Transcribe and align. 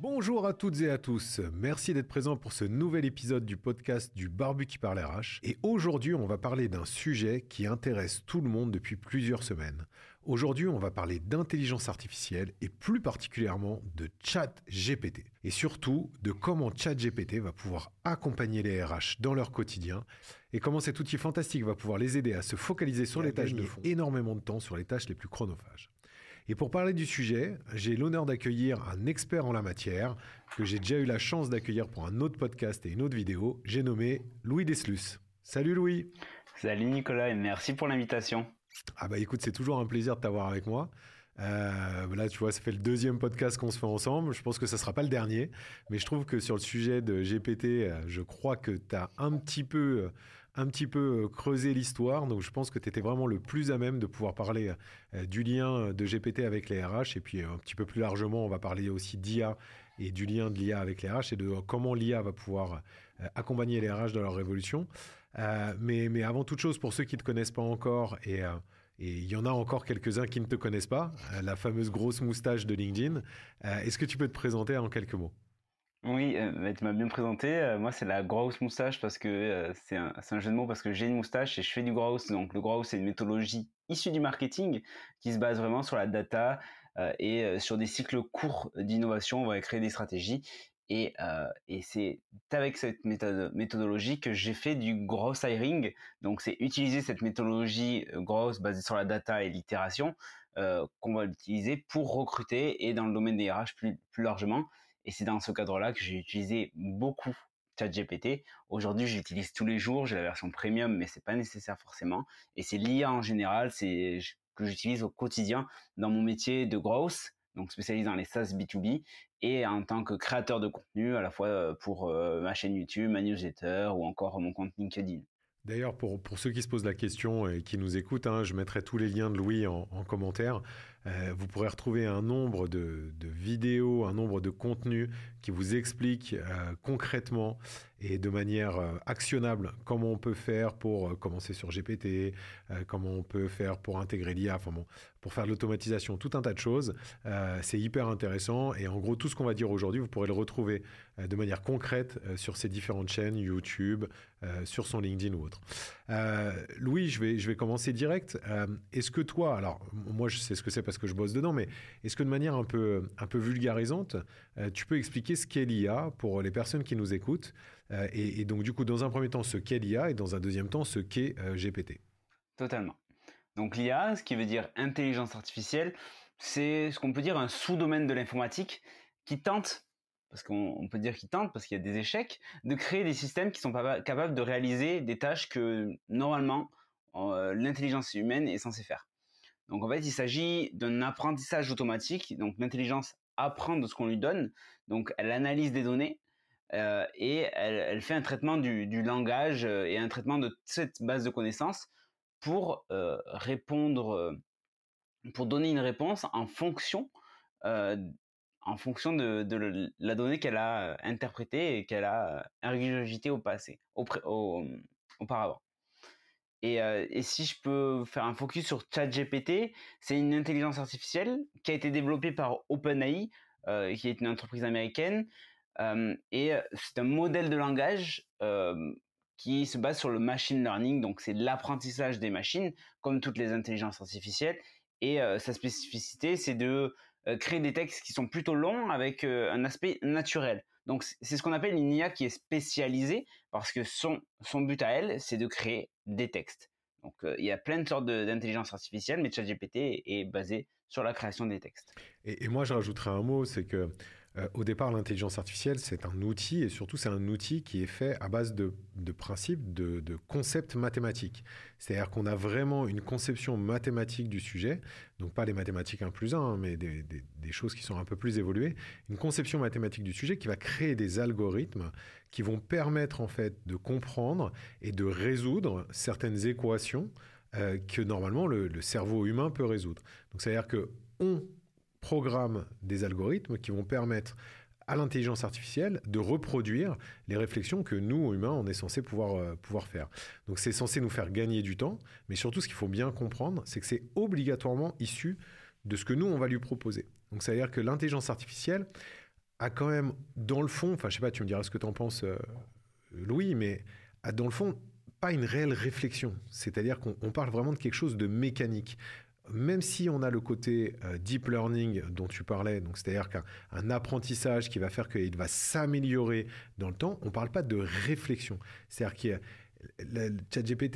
Bonjour 0.00 0.44
à 0.44 0.54
toutes 0.54 0.80
et 0.80 0.90
à 0.90 0.98
tous, 0.98 1.40
merci 1.52 1.94
d'être 1.94 2.08
présents 2.08 2.36
pour 2.36 2.52
ce 2.52 2.64
nouvel 2.64 3.04
épisode 3.04 3.46
du 3.46 3.56
podcast 3.56 4.12
du 4.16 4.28
Barbu 4.28 4.66
qui 4.66 4.76
parle 4.76 4.98
RH. 4.98 5.38
Et 5.44 5.56
aujourd'hui, 5.62 6.14
on 6.16 6.26
va 6.26 6.36
parler 6.36 6.66
d'un 6.66 6.84
sujet 6.84 7.42
qui 7.48 7.64
intéresse 7.64 8.24
tout 8.26 8.40
le 8.40 8.48
monde 8.48 8.72
depuis 8.72 8.96
plusieurs 8.96 9.44
semaines. 9.44 9.86
Aujourd'hui, 10.24 10.66
on 10.66 10.80
va 10.80 10.90
parler 10.90 11.20
d'intelligence 11.20 11.88
artificielle 11.88 12.54
et 12.60 12.68
plus 12.68 13.00
particulièrement 13.00 13.82
de 13.94 14.10
chat 14.24 14.52
GPT. 14.68 15.26
Et 15.44 15.50
surtout 15.50 16.10
de 16.22 16.32
comment 16.32 16.72
chat 16.74 16.96
GPT 16.96 17.34
va 17.34 17.52
pouvoir 17.52 17.92
accompagner 18.02 18.64
les 18.64 18.82
RH 18.82 19.20
dans 19.20 19.32
leur 19.32 19.52
quotidien 19.52 20.04
et 20.52 20.58
comment 20.58 20.80
cet 20.80 20.98
outil 20.98 21.18
fantastique 21.18 21.64
va 21.64 21.76
pouvoir 21.76 21.98
les 21.98 22.18
aider 22.18 22.32
à 22.32 22.42
se 22.42 22.56
focaliser 22.56 23.06
sur 23.06 23.22
les 23.22 23.32
tâches 23.32 23.54
de 23.54 23.62
fond, 23.62 23.80
énormément 23.84 24.34
de 24.34 24.40
temps 24.40 24.60
sur 24.60 24.76
les 24.76 24.84
tâches 24.84 25.08
les 25.08 25.14
plus 25.14 25.28
chronophages. 25.28 25.93
Et 26.46 26.54
pour 26.54 26.70
parler 26.70 26.92
du 26.92 27.06
sujet, 27.06 27.56
j'ai 27.72 27.96
l'honneur 27.96 28.26
d'accueillir 28.26 28.86
un 28.90 29.06
expert 29.06 29.46
en 29.46 29.52
la 29.52 29.62
matière 29.62 30.14
que 30.58 30.64
j'ai 30.66 30.78
déjà 30.78 30.98
eu 30.98 31.06
la 31.06 31.18
chance 31.18 31.48
d'accueillir 31.48 31.88
pour 31.88 32.06
un 32.06 32.20
autre 32.20 32.38
podcast 32.38 32.84
et 32.84 32.90
une 32.90 33.00
autre 33.00 33.16
vidéo. 33.16 33.62
J'ai 33.64 33.82
nommé 33.82 34.20
Louis 34.42 34.66
Deslus. 34.66 35.18
Salut 35.42 35.74
Louis. 35.74 36.12
Salut 36.60 36.84
Nicolas 36.84 37.30
et 37.30 37.34
merci 37.34 37.72
pour 37.72 37.88
l'invitation. 37.88 38.46
Ah 38.98 39.08
bah 39.08 39.18
écoute, 39.18 39.40
c'est 39.42 39.52
toujours 39.52 39.78
un 39.78 39.86
plaisir 39.86 40.16
de 40.16 40.20
t'avoir 40.20 40.48
avec 40.48 40.66
moi. 40.66 40.90
Euh, 41.40 42.14
là, 42.14 42.28
tu 42.28 42.38
vois, 42.38 42.52
ça 42.52 42.60
fait 42.60 42.72
le 42.72 42.78
deuxième 42.78 43.18
podcast 43.18 43.56
qu'on 43.56 43.70
se 43.70 43.78
fait 43.78 43.86
ensemble. 43.86 44.34
Je 44.34 44.42
pense 44.42 44.58
que 44.58 44.66
ça 44.66 44.76
sera 44.76 44.92
pas 44.92 45.02
le 45.02 45.08
dernier, 45.08 45.50
mais 45.88 45.98
je 45.98 46.04
trouve 46.04 46.26
que 46.26 46.40
sur 46.40 46.56
le 46.56 46.60
sujet 46.60 47.00
de 47.00 47.22
GPT, 47.22 47.64
euh, 47.64 48.02
je 48.06 48.20
crois 48.20 48.56
que 48.56 48.72
tu 48.72 48.94
as 48.94 49.10
un 49.16 49.36
petit 49.38 49.64
peu, 49.64 49.78
euh, 49.78 50.08
un 50.56 50.66
petit 50.66 50.86
peu 50.86 51.28
creusé 51.28 51.74
l'histoire. 51.74 52.26
Donc, 52.26 52.40
je 52.40 52.50
pense 52.50 52.70
que 52.70 52.78
tu 52.78 52.88
étais 52.88 53.00
vraiment 53.00 53.26
le 53.26 53.38
plus 53.38 53.70
à 53.70 53.78
même 53.78 53.98
de 53.98 54.06
pouvoir 54.06 54.34
parler 54.34 54.72
du 55.28 55.42
lien 55.42 55.92
de 55.92 56.04
GPT 56.04 56.40
avec 56.40 56.68
les 56.68 56.84
RH. 56.84 57.16
Et 57.16 57.20
puis, 57.20 57.42
un 57.42 57.58
petit 57.58 57.74
peu 57.74 57.84
plus 57.84 58.00
largement, 58.00 58.44
on 58.44 58.48
va 58.48 58.58
parler 58.58 58.88
aussi 58.88 59.16
d'IA 59.16 59.56
et 59.98 60.10
du 60.10 60.26
lien 60.26 60.50
de 60.50 60.58
l'IA 60.58 60.80
avec 60.80 61.02
les 61.02 61.10
RH 61.10 61.32
et 61.32 61.36
de 61.36 61.54
comment 61.66 61.94
l'IA 61.94 62.22
va 62.22 62.32
pouvoir 62.32 62.82
accompagner 63.34 63.80
les 63.80 63.90
RH 63.90 64.12
dans 64.12 64.22
leur 64.22 64.34
révolution. 64.34 64.86
mais, 65.80 66.22
avant 66.22 66.44
toute 66.44 66.60
chose, 66.60 66.78
pour 66.78 66.92
ceux 66.92 67.04
qui 67.04 67.16
ne 67.16 67.20
te 67.20 67.24
connaissent 67.24 67.50
pas 67.50 67.62
encore 67.62 68.16
et 68.24 68.42
et 68.98 69.08
il 69.08 69.26
y 69.26 69.36
en 69.36 69.44
a 69.44 69.50
encore 69.50 69.84
quelques-uns 69.84 70.26
qui 70.26 70.40
ne 70.40 70.46
te 70.46 70.54
connaissent 70.54 70.86
pas, 70.86 71.12
euh, 71.32 71.42
la 71.42 71.56
fameuse 71.56 71.90
grosse 71.90 72.20
moustache 72.20 72.66
de 72.66 72.74
LinkedIn. 72.74 73.22
Euh, 73.64 73.78
est-ce 73.80 73.98
que 73.98 74.04
tu 74.04 74.16
peux 74.16 74.28
te 74.28 74.32
présenter 74.32 74.76
en 74.76 74.88
quelques 74.88 75.14
mots? 75.14 75.32
Oui, 76.04 76.36
euh, 76.36 76.72
tu 76.74 76.84
m'as 76.84 76.92
bien 76.92 77.08
présenté. 77.08 77.76
moi, 77.78 77.92
c'est 77.92 78.04
la 78.04 78.22
grosse 78.22 78.60
moustache 78.60 79.00
parce 79.00 79.18
que 79.18 79.72
c'est 79.84 79.96
un, 79.96 80.40
jeu 80.40 80.50
de 80.50 80.56
mots 80.56 80.66
parce 80.66 80.82
que 80.82 80.92
j'ai 80.92 81.06
une 81.06 81.16
moustache 81.16 81.58
et 81.58 81.62
je 81.62 81.72
fais 81.72 81.82
du 81.82 81.92
grouse. 81.92 82.26
Donc, 82.26 82.54
le 82.54 82.60
grouse, 82.60 82.86
c'est 82.86 82.98
une 82.98 83.04
méthodologie 83.04 83.68
issue 83.88 84.10
du 84.10 84.20
marketing 84.20 84.82
qui 85.20 85.32
se 85.32 85.38
base 85.38 85.58
vraiment 85.58 85.82
sur 85.82 85.96
la 85.96 86.06
data 86.06 86.60
et 87.18 87.58
sur 87.58 87.76
des 87.76 87.86
cycles 87.86 88.22
courts 88.22 88.70
d'innovation. 88.76 89.42
On 89.42 89.46
va 89.46 89.60
créer 89.60 89.80
des 89.80 89.90
stratégies 89.90 90.42
et, 90.90 91.14
euh, 91.20 91.48
et 91.68 91.82
c'est 91.82 92.20
avec 92.52 92.76
cette 92.76 93.04
méthodologie 93.04 94.20
que 94.20 94.32
j'ai 94.32 94.54
fait 94.54 94.74
du 94.74 95.06
gross 95.06 95.42
hiring. 95.42 95.92
Donc, 96.20 96.40
c'est 96.40 96.56
utiliser 96.60 97.00
cette 97.00 97.22
méthodologie 97.22 98.06
euh, 98.12 98.20
grosse 98.20 98.60
basée 98.60 98.82
sur 98.82 98.94
la 98.94 99.04
data 99.04 99.42
et 99.42 99.48
l'itération 99.48 100.14
euh, 100.58 100.86
qu'on 101.00 101.14
va 101.14 101.24
utiliser 101.24 101.78
pour 101.88 102.14
recruter 102.14 102.86
et 102.86 102.94
dans 102.94 103.06
le 103.06 103.14
domaine 103.14 103.36
des 103.36 103.50
RH 103.50 103.74
plus, 103.76 103.98
plus 104.12 104.24
largement. 104.24 104.64
Et 105.04 105.10
c'est 105.10 105.24
dans 105.24 105.40
ce 105.40 105.52
cadre-là 105.52 105.92
que 105.92 106.00
j'ai 106.00 106.16
utilisé 106.16 106.72
beaucoup 106.74 107.34
ChatGPT. 107.78 108.44
Aujourd'hui, 108.68 109.06
j'utilise 109.06 109.52
tous 109.52 109.66
les 109.66 109.78
jours. 109.78 110.06
J'ai 110.06 110.16
la 110.16 110.22
version 110.22 110.50
premium, 110.50 110.96
mais 110.96 111.06
c'est 111.06 111.24
pas 111.24 111.34
nécessaire 111.34 111.76
forcément. 111.82 112.24
Et 112.56 112.62
c'est 112.62 112.78
l'IA 112.78 113.12
en 113.12 113.22
général, 113.22 113.70
c'est 113.70 114.20
que 114.54 114.64
j'utilise 114.64 115.02
au 115.02 115.10
quotidien 115.10 115.66
dans 115.96 116.10
mon 116.10 116.22
métier 116.22 116.66
de 116.66 116.78
gross 116.78 117.32
donc 117.54 117.72
spécialisé 117.72 118.04
dans 118.04 118.14
les 118.14 118.24
SaaS 118.24 118.52
B2B, 118.54 119.02
et 119.42 119.66
en 119.66 119.82
tant 119.82 120.04
que 120.04 120.14
créateur 120.14 120.60
de 120.60 120.68
contenu, 120.68 121.16
à 121.16 121.20
la 121.20 121.30
fois 121.30 121.48
euh, 121.48 121.74
pour 121.80 122.08
euh, 122.08 122.40
ma 122.40 122.54
chaîne 122.54 122.74
YouTube, 122.74 123.10
ma 123.10 123.22
newsletter 123.22 123.90
ou 123.94 124.04
encore 124.04 124.40
mon 124.40 124.52
compte 124.52 124.72
LinkedIn. 124.78 125.20
D'ailleurs, 125.64 125.96
pour, 125.96 126.20
pour, 126.20 126.38
ceux 126.38 126.50
qui 126.50 126.60
se 126.60 126.68
posent 126.68 126.84
la 126.84 126.94
question 126.94 127.48
et 127.48 127.62
qui 127.62 127.78
nous 127.78 127.96
écoutent, 127.96 128.26
hein, 128.26 128.44
je 128.44 128.52
mettrai 128.52 128.82
tous 128.82 128.98
les 128.98 129.08
liens 129.08 129.30
de 129.30 129.36
Louis 129.36 129.66
en, 129.66 129.88
en 129.90 130.04
commentaire. 130.04 130.60
Euh, 131.06 131.34
vous 131.36 131.46
pourrez 131.46 131.68
retrouver 131.68 132.06
un 132.06 132.22
nombre 132.22 132.68
de, 132.68 133.12
de, 133.18 133.28
vidéos, 133.28 134.04
un 134.04 134.12
nombre 134.12 134.40
de 134.40 134.50
contenus 134.50 135.08
qui 135.42 135.50
vous 135.50 135.74
expliquent 135.74 136.34
euh, 136.34 136.74
concrètement 136.82 137.58
et 138.04 138.18
de 138.18 138.28
manière 138.28 138.76
euh, 138.76 138.92
actionnable 139.06 139.72
comment 139.84 140.12
on 140.12 140.18
peut 140.18 140.34
faire 140.34 140.74
pour 140.74 141.08
euh, 141.08 141.14
commencer 141.14 141.54
sur 141.54 141.70
GPT, 141.70 142.34
euh, 142.70 142.84
comment 142.86 143.10
on 143.10 143.22
peut 143.22 143.48
faire 143.48 143.78
pour 143.78 143.98
intégrer 143.98 144.34
l'IA, 144.34 144.56
enfin 144.56 144.72
bon, 144.72 144.84
pour 145.22 145.32
faire 145.32 145.44
de 145.44 145.48
l'automatisation, 145.48 146.18
tout 146.18 146.30
un 146.34 146.42
tas 146.42 146.52
de 146.52 146.58
choses. 146.58 146.94
c'est 147.62 147.80
hyper 147.80 148.08
intéressant 148.08 148.74
et 148.74 148.86
en 148.88 148.98
gros, 148.98 149.16
tout 149.16 149.28
ce 149.28 149.34
qu'on 149.34 149.44
va 149.44 149.54
dire 149.54 149.70
aujourd'hui, 149.70 149.98
vous 149.98 150.06
pourrez 150.06 150.26
le 150.26 150.34
retrouver 150.34 150.82
de 151.16 151.34
manière 151.34 151.62
concrète 151.62 152.18
sur 152.36 152.58
ces 152.58 152.68
différentes 152.68 153.08
chaînes, 153.08 153.38
YouTube, 153.38 154.04
sur 154.64 154.86
son 154.86 155.00
LinkedIn 155.00 155.34
ou 155.34 155.46
autre. 155.46 155.62
Louis, 156.78 157.08
je 157.08 157.20
vais, 157.20 157.38
je 157.38 157.48
vais 157.48 157.56
commencer 157.56 157.94
direct. 157.94 158.38
est-ce 158.92 159.10
que 159.10 159.22
toi, 159.22 159.56
alors 159.56 159.80
moi 159.94 160.28
je 160.28 160.36
sais 160.36 160.54
ce 160.54 160.62
que 160.62 160.70
c'est 160.70 160.82
parce 160.82 160.98
que 160.98 161.06
je 161.06 161.14
bosse 161.14 161.32
dedans, 161.32 161.54
mais 161.54 161.68
est-ce 162.04 162.16
que 162.16 162.22
de 162.22 162.28
manière 162.28 162.54
un 162.54 162.64
peu, 162.64 163.08
un 163.16 163.26
peu 163.26 163.38
vulgarisante, 163.38 164.16
tu 164.74 164.84
peux 164.84 164.98
expliquer 164.98 165.36
ce 165.36 165.46
qu'est 165.46 165.64
l'IA 165.64 166.12
pour 166.18 166.42
les 166.42 166.50
personnes 166.50 166.84
qui 166.84 166.96
nous 166.96 167.14
écoutent 167.14 167.54
euh, 167.90 168.08
et, 168.12 168.44
donc, 168.44 168.62
du 168.62 168.72
coup, 168.72 168.84
dans 168.84 169.04
un 169.04 169.10
premier 169.10 169.28
temps, 169.28 169.42
ce 169.42 169.56
qu'est 169.56 169.78
l'IA 169.78 170.10
et 170.10 170.14
dans 170.14 170.34
un 170.34 170.40
deuxième 170.40 170.68
temps, 170.68 170.84
ce 170.84 170.98
qu'est 170.98 171.38
euh, 171.38 171.54
GPT. 171.56 172.00
Totalement. 172.56 172.96
Donc, 173.56 173.76
l'IA, 173.76 174.16
ce 174.16 174.22
qui 174.22 174.34
veut 174.34 174.46
dire 174.46 174.68
intelligence 174.76 175.34
artificielle, 175.34 175.94
c'est 176.38 176.90
ce 176.90 176.98
qu'on 176.98 177.12
peut 177.12 177.22
dire 177.22 177.38
un 177.38 177.48
sous-domaine 177.48 178.06
de 178.06 178.14
l'informatique 178.14 178.82
qui 179.24 179.40
tente, 179.40 179.86
parce 180.30 180.42
qu'on 180.42 180.88
peut 180.90 180.98
dire 180.98 181.14
qu'il 181.14 181.28
tente, 181.28 181.52
parce 181.52 181.66
qu'il 181.66 181.78
y 181.78 181.80
a 181.80 181.84
des 181.84 181.98
échecs, 181.98 182.40
de 182.64 182.74
créer 182.74 183.04
des 183.04 183.14
systèmes 183.14 183.52
qui 183.52 183.60
sont 183.60 183.72
capables 183.72 184.34
de 184.34 184.42
réaliser 184.42 185.00
des 185.00 185.18
tâches 185.18 185.48
que 185.48 185.88
normalement 186.08 186.70
euh, 187.14 187.54
l'intelligence 187.54 188.14
humaine 188.14 188.48
est 188.48 188.58
censée 188.58 188.82
faire. 188.82 189.06
Donc 189.68 189.84
en 189.84 189.88
fait, 189.88 190.00
il 190.00 190.10
s'agit 190.10 190.70
d'un 190.74 191.02
apprentissage 191.02 191.70
automatique. 191.70 192.36
Donc 192.36 192.56
l'intelligence 192.58 193.14
apprend 193.36 193.76
de 193.76 193.86
ce 193.86 193.94
qu'on 193.94 194.06
lui 194.06 194.18
donne. 194.18 194.52
Donc 194.88 195.14
elle 195.16 195.30
analyse 195.30 195.72
des 195.72 195.84
données 195.84 196.18
euh, 196.74 197.06
et 197.14 197.46
elle, 197.52 198.02
fait 198.02 198.14
un 198.14 198.22
traitement 198.22 198.56
du, 198.56 199.02
langage 199.02 199.64
euh, 199.64 199.84
et 199.84 199.96
un 199.96 200.08
traitement 200.08 200.38
de 200.38 200.56
cette 200.64 201.00
base 201.00 201.24
de 201.24 201.30
connaissances 201.30 201.86
pour 202.40 202.84
euh, 202.90 203.16
répondre, 203.26 204.36
pour 205.34 205.46
donner 205.46 205.70
une 205.70 205.78
réponse 205.78 206.26
en 206.32 206.46
fonction, 206.46 207.10
en 207.62 208.76
fonction 208.76 209.12
de, 209.14 209.92
la 209.98 210.14
donnée 210.14 210.38
qu'elle 210.38 210.56
a 210.56 210.96
interprétée 211.02 211.78
et 211.78 211.86
qu'elle 211.86 212.04
a 212.04 212.50
ingurgitée 212.62 213.30
au 213.30 213.38
passé, 213.38 213.80
au, 213.94 214.04
au, 214.24 214.66
auparavant. 215.20 215.62
Et, 216.60 217.22
si 217.22 217.44
je 217.44 217.60
peux 217.62 218.04
faire 218.04 218.24
un 218.24 218.34
focus 218.34 218.66
sur 218.66 218.82
ChatGPT, 218.94 219.72
c'est 220.00 220.18
une 220.18 220.34
intelligence 220.34 220.78
artificielle 220.78 221.38
qui 221.62 221.70
a 221.70 221.74
été 221.74 221.90
développée 221.90 222.32
par 222.32 222.58
OpenAI, 222.68 223.30
qui 223.96 224.08
est 224.08 224.20
une 224.20 224.28
entreprise 224.28 224.64
américaine, 224.64 225.26
et 225.78 226.52
c'est 226.72 226.98
un 226.98 227.04
modèle 227.04 227.50
de 227.50 227.56
langage 227.56 228.26
qui 229.36 229.66
se 229.66 229.78
base 229.78 229.98
sur 229.98 230.10
le 230.10 230.18
machine 230.18 230.62
learning, 230.62 231.00
donc 231.00 231.20
c'est 231.20 231.32
l'apprentissage 231.32 232.18
des 232.18 232.30
machines, 232.30 232.72
comme 233.00 233.20
toutes 233.20 233.38
les 233.38 233.52
intelligences 233.52 234.00
artificielles. 234.00 234.58
Et 235.00 235.18
sa 235.38 235.52
spécificité, 235.52 236.36
c'est 236.36 236.54
de 236.54 236.94
créer 237.40 237.60
des 237.60 237.72
textes 237.72 238.02
qui 238.04 238.12
sont 238.12 238.28
plutôt 238.28 238.54
longs 238.54 238.90
avec 238.90 239.24
un 239.24 239.64
aspect 239.64 239.98
naturel. 240.02 240.64
Donc 240.86 241.04
c'est 241.22 241.36
ce 241.36 241.42
qu'on 241.42 241.52
appelle 241.52 241.74
une 241.74 241.92
IA 241.92 242.10
qui 242.10 242.26
est 242.26 242.30
spécialisée 242.30 243.26
parce 243.50 243.72
que 243.72 243.84
son, 243.84 244.20
son 244.42 244.60
but 244.60 244.82
à 244.82 244.90
elle, 244.90 245.20
c'est 245.20 245.38
de 245.38 245.46
créer 245.46 245.90
des 246.06 246.30
textes. 246.30 246.70
Donc 247.02 247.14
il 247.38 247.44
y 247.44 247.50
a 247.50 247.58
plein 247.58 247.78
de 247.78 247.88
sortes 247.88 248.06
d'intelligence 248.06 248.72
artificielle, 248.72 249.20
mais 249.22 249.30
ChatGPT 249.30 250.02
est, 250.06 250.30
basé 250.30 250.66
sur 250.88 251.02
la 251.02 251.12
création 251.12 251.46
des 251.46 251.60
textes. 251.60 251.94
Et, 252.24 252.44
et 252.44 252.48
moi, 252.48 252.64
je 252.64 252.74
rajouterais 252.74 253.10
un 253.10 253.22
mot, 253.22 253.44
c'est 253.44 253.66
que 253.66 253.90
euh, 254.36 254.48
au 254.54 254.64
départ, 254.64 254.90
l'intelligence 254.90 255.38
artificielle, 255.38 255.78
c'est 255.78 256.04
un 256.06 256.20
outil 256.20 256.64
et 256.64 256.68
surtout, 256.68 256.96
c'est 256.96 257.08
un 257.08 257.28
outil 257.28 257.62
qui 257.62 257.82
est 257.82 257.86
fait 257.86 258.16
à 258.20 258.28
base 258.28 258.52
de, 258.54 258.72
principes, 259.16 259.72
de, 259.72 260.18
concepts 260.26 260.74
mathématiques. 260.74 261.44
C'est-à-dire 261.78 262.10
qu'on 262.10 262.26
a 262.26 262.34
vraiment 262.34 262.88
une 262.88 263.00
conception 263.00 263.56
mathématique 263.56 264.28
du 264.28 264.40
sujet, 264.40 264.80
donc 265.20 265.32
pas 265.32 265.44
les 265.44 265.52
mathématiques 265.52 266.02
1 266.02 266.10
plus 266.10 266.34
1, 266.34 266.38
hein, 266.38 266.56
mais 266.56 266.76
des, 266.76 267.04
des, 267.04 267.52
choses 267.52 267.74
qui 267.74 267.82
sont 267.82 267.96
un 267.96 268.04
peu 268.04 268.16
plus 268.16 268.38
évoluées, 268.38 268.74
une 269.08 269.18
conception 269.18 269.60
mathématique 269.60 270.02
du 270.02 270.12
sujet 270.12 270.36
qui 270.36 270.48
va 270.48 270.56
créer 270.56 270.96
des 270.96 271.20
algorithmes 271.20 271.92
qui 272.32 272.42
vont 272.42 272.58
permettre 272.58 273.20
en 273.20 273.28
fait 273.28 273.54
de 273.66 273.76
comprendre 273.76 274.52
et 274.82 274.90
de 274.90 275.04
résoudre 275.04 275.86
certaines 275.92 276.46
équations 276.46 277.08
euh, 277.54 277.78
que 277.86 278.02
normalement 278.02 278.48
le, 278.48 278.66
le, 278.66 278.82
cerveau 278.82 279.26
humain 279.26 279.50
peut 279.50 279.64
résoudre. 279.64 280.02
Donc 280.32 280.42
c'est-à-dire 280.42 280.66
que 280.66 280.90
on 281.20 281.44
programme 282.04 282.66
des 282.82 283.02
algorithmes 283.02 283.56
qui 283.56 283.70
vont 283.70 283.82
permettre 283.82 284.36
à 284.86 284.94
l'intelligence 284.94 285.42
artificielle 285.42 286.02
de 286.06 286.18
reproduire 286.18 286.98
les 287.28 287.36
réflexions 287.38 287.82
que 287.82 287.94
nous, 287.96 288.34
humains, 288.34 288.50
on 288.50 288.66
est 288.66 288.74
censé 288.74 289.00
pouvoir, 289.00 289.36
euh, 289.36 289.54
pouvoir 289.54 289.86
faire. 289.86 290.10
Donc 290.46 290.58
c'est 290.58 290.72
censé 290.72 291.00
nous 291.00 291.08
faire 291.08 291.30
gagner 291.30 291.62
du 291.62 291.78
temps, 291.78 291.98
mais 292.28 292.36
surtout 292.36 292.60
ce 292.60 292.66
qu'il 292.66 292.76
faut 292.76 292.88
bien 292.88 293.10
comprendre, 293.10 293.62
c'est 293.64 293.80
que 293.80 293.86
c'est 293.86 294.02
obligatoirement 294.16 294.94
issu 295.00 295.38
de 295.86 295.96
ce 295.96 296.04
que 296.04 296.12
nous, 296.12 296.26
on 296.26 296.36
va 296.36 296.46
lui 296.46 296.58
proposer. 296.58 297.06
Donc 297.32 297.42
ça 297.42 297.52
veut 297.52 297.58
dire 297.58 297.70
que 297.70 297.80
l'intelligence 297.80 298.28
artificielle 298.28 298.84
a 299.58 299.70
quand 299.70 299.88
même, 299.88 300.12
dans 300.36 300.60
le 300.60 300.68
fond, 300.68 300.92
enfin 300.92 301.08
je 301.08 301.14
sais 301.14 301.22
pas, 301.22 301.30
tu 301.30 301.42
me 301.42 301.48
diras 301.48 301.62
ce 301.62 301.70
que 301.70 301.78
tu 301.78 301.86
en 301.86 301.94
penses, 301.94 302.22
euh, 302.22 302.36
Louis, 303.12 303.54
mais 303.54 303.82
a 304.22 304.32
dans 304.32 304.44
le 304.44 304.50
fond 304.50 304.78
pas 305.22 305.32
une 305.32 305.46
réelle 305.46 305.72
réflexion. 305.72 306.34
C'est-à-dire 306.50 307.00
qu'on 307.00 307.32
parle 307.32 307.48
vraiment 307.48 307.72
de 307.72 307.78
quelque 307.78 307.94
chose 307.94 308.18
de 308.18 308.26
mécanique 308.26 308.98
même 309.50 309.82
si 309.82 310.08
on 310.08 310.22
a 310.22 310.30
le 310.30 310.40
côté 310.40 310.96
euh, 311.04 311.18
deep 311.18 311.48
learning 311.48 312.02
dont 312.10 312.26
tu 312.26 312.44
parlais, 312.44 312.80
donc 312.80 312.96
c'est-à-dire 312.96 313.28
qu'un 313.28 313.90
apprentissage 313.90 314.70
qui 314.70 314.78
va 314.78 314.88
faire 314.90 315.08
qu'il 315.08 315.36
va 315.36 315.48
s'améliorer 315.48 316.46
dans 316.78 316.88
le 316.88 316.94
temps, 316.94 317.18
on 317.22 317.26
ne 317.26 317.30
parle 317.30 317.50
pas 317.50 317.62
de 317.62 317.76
réflexion. 318.06 318.58
C'est-à-dire 318.88 319.16
que 319.16 319.40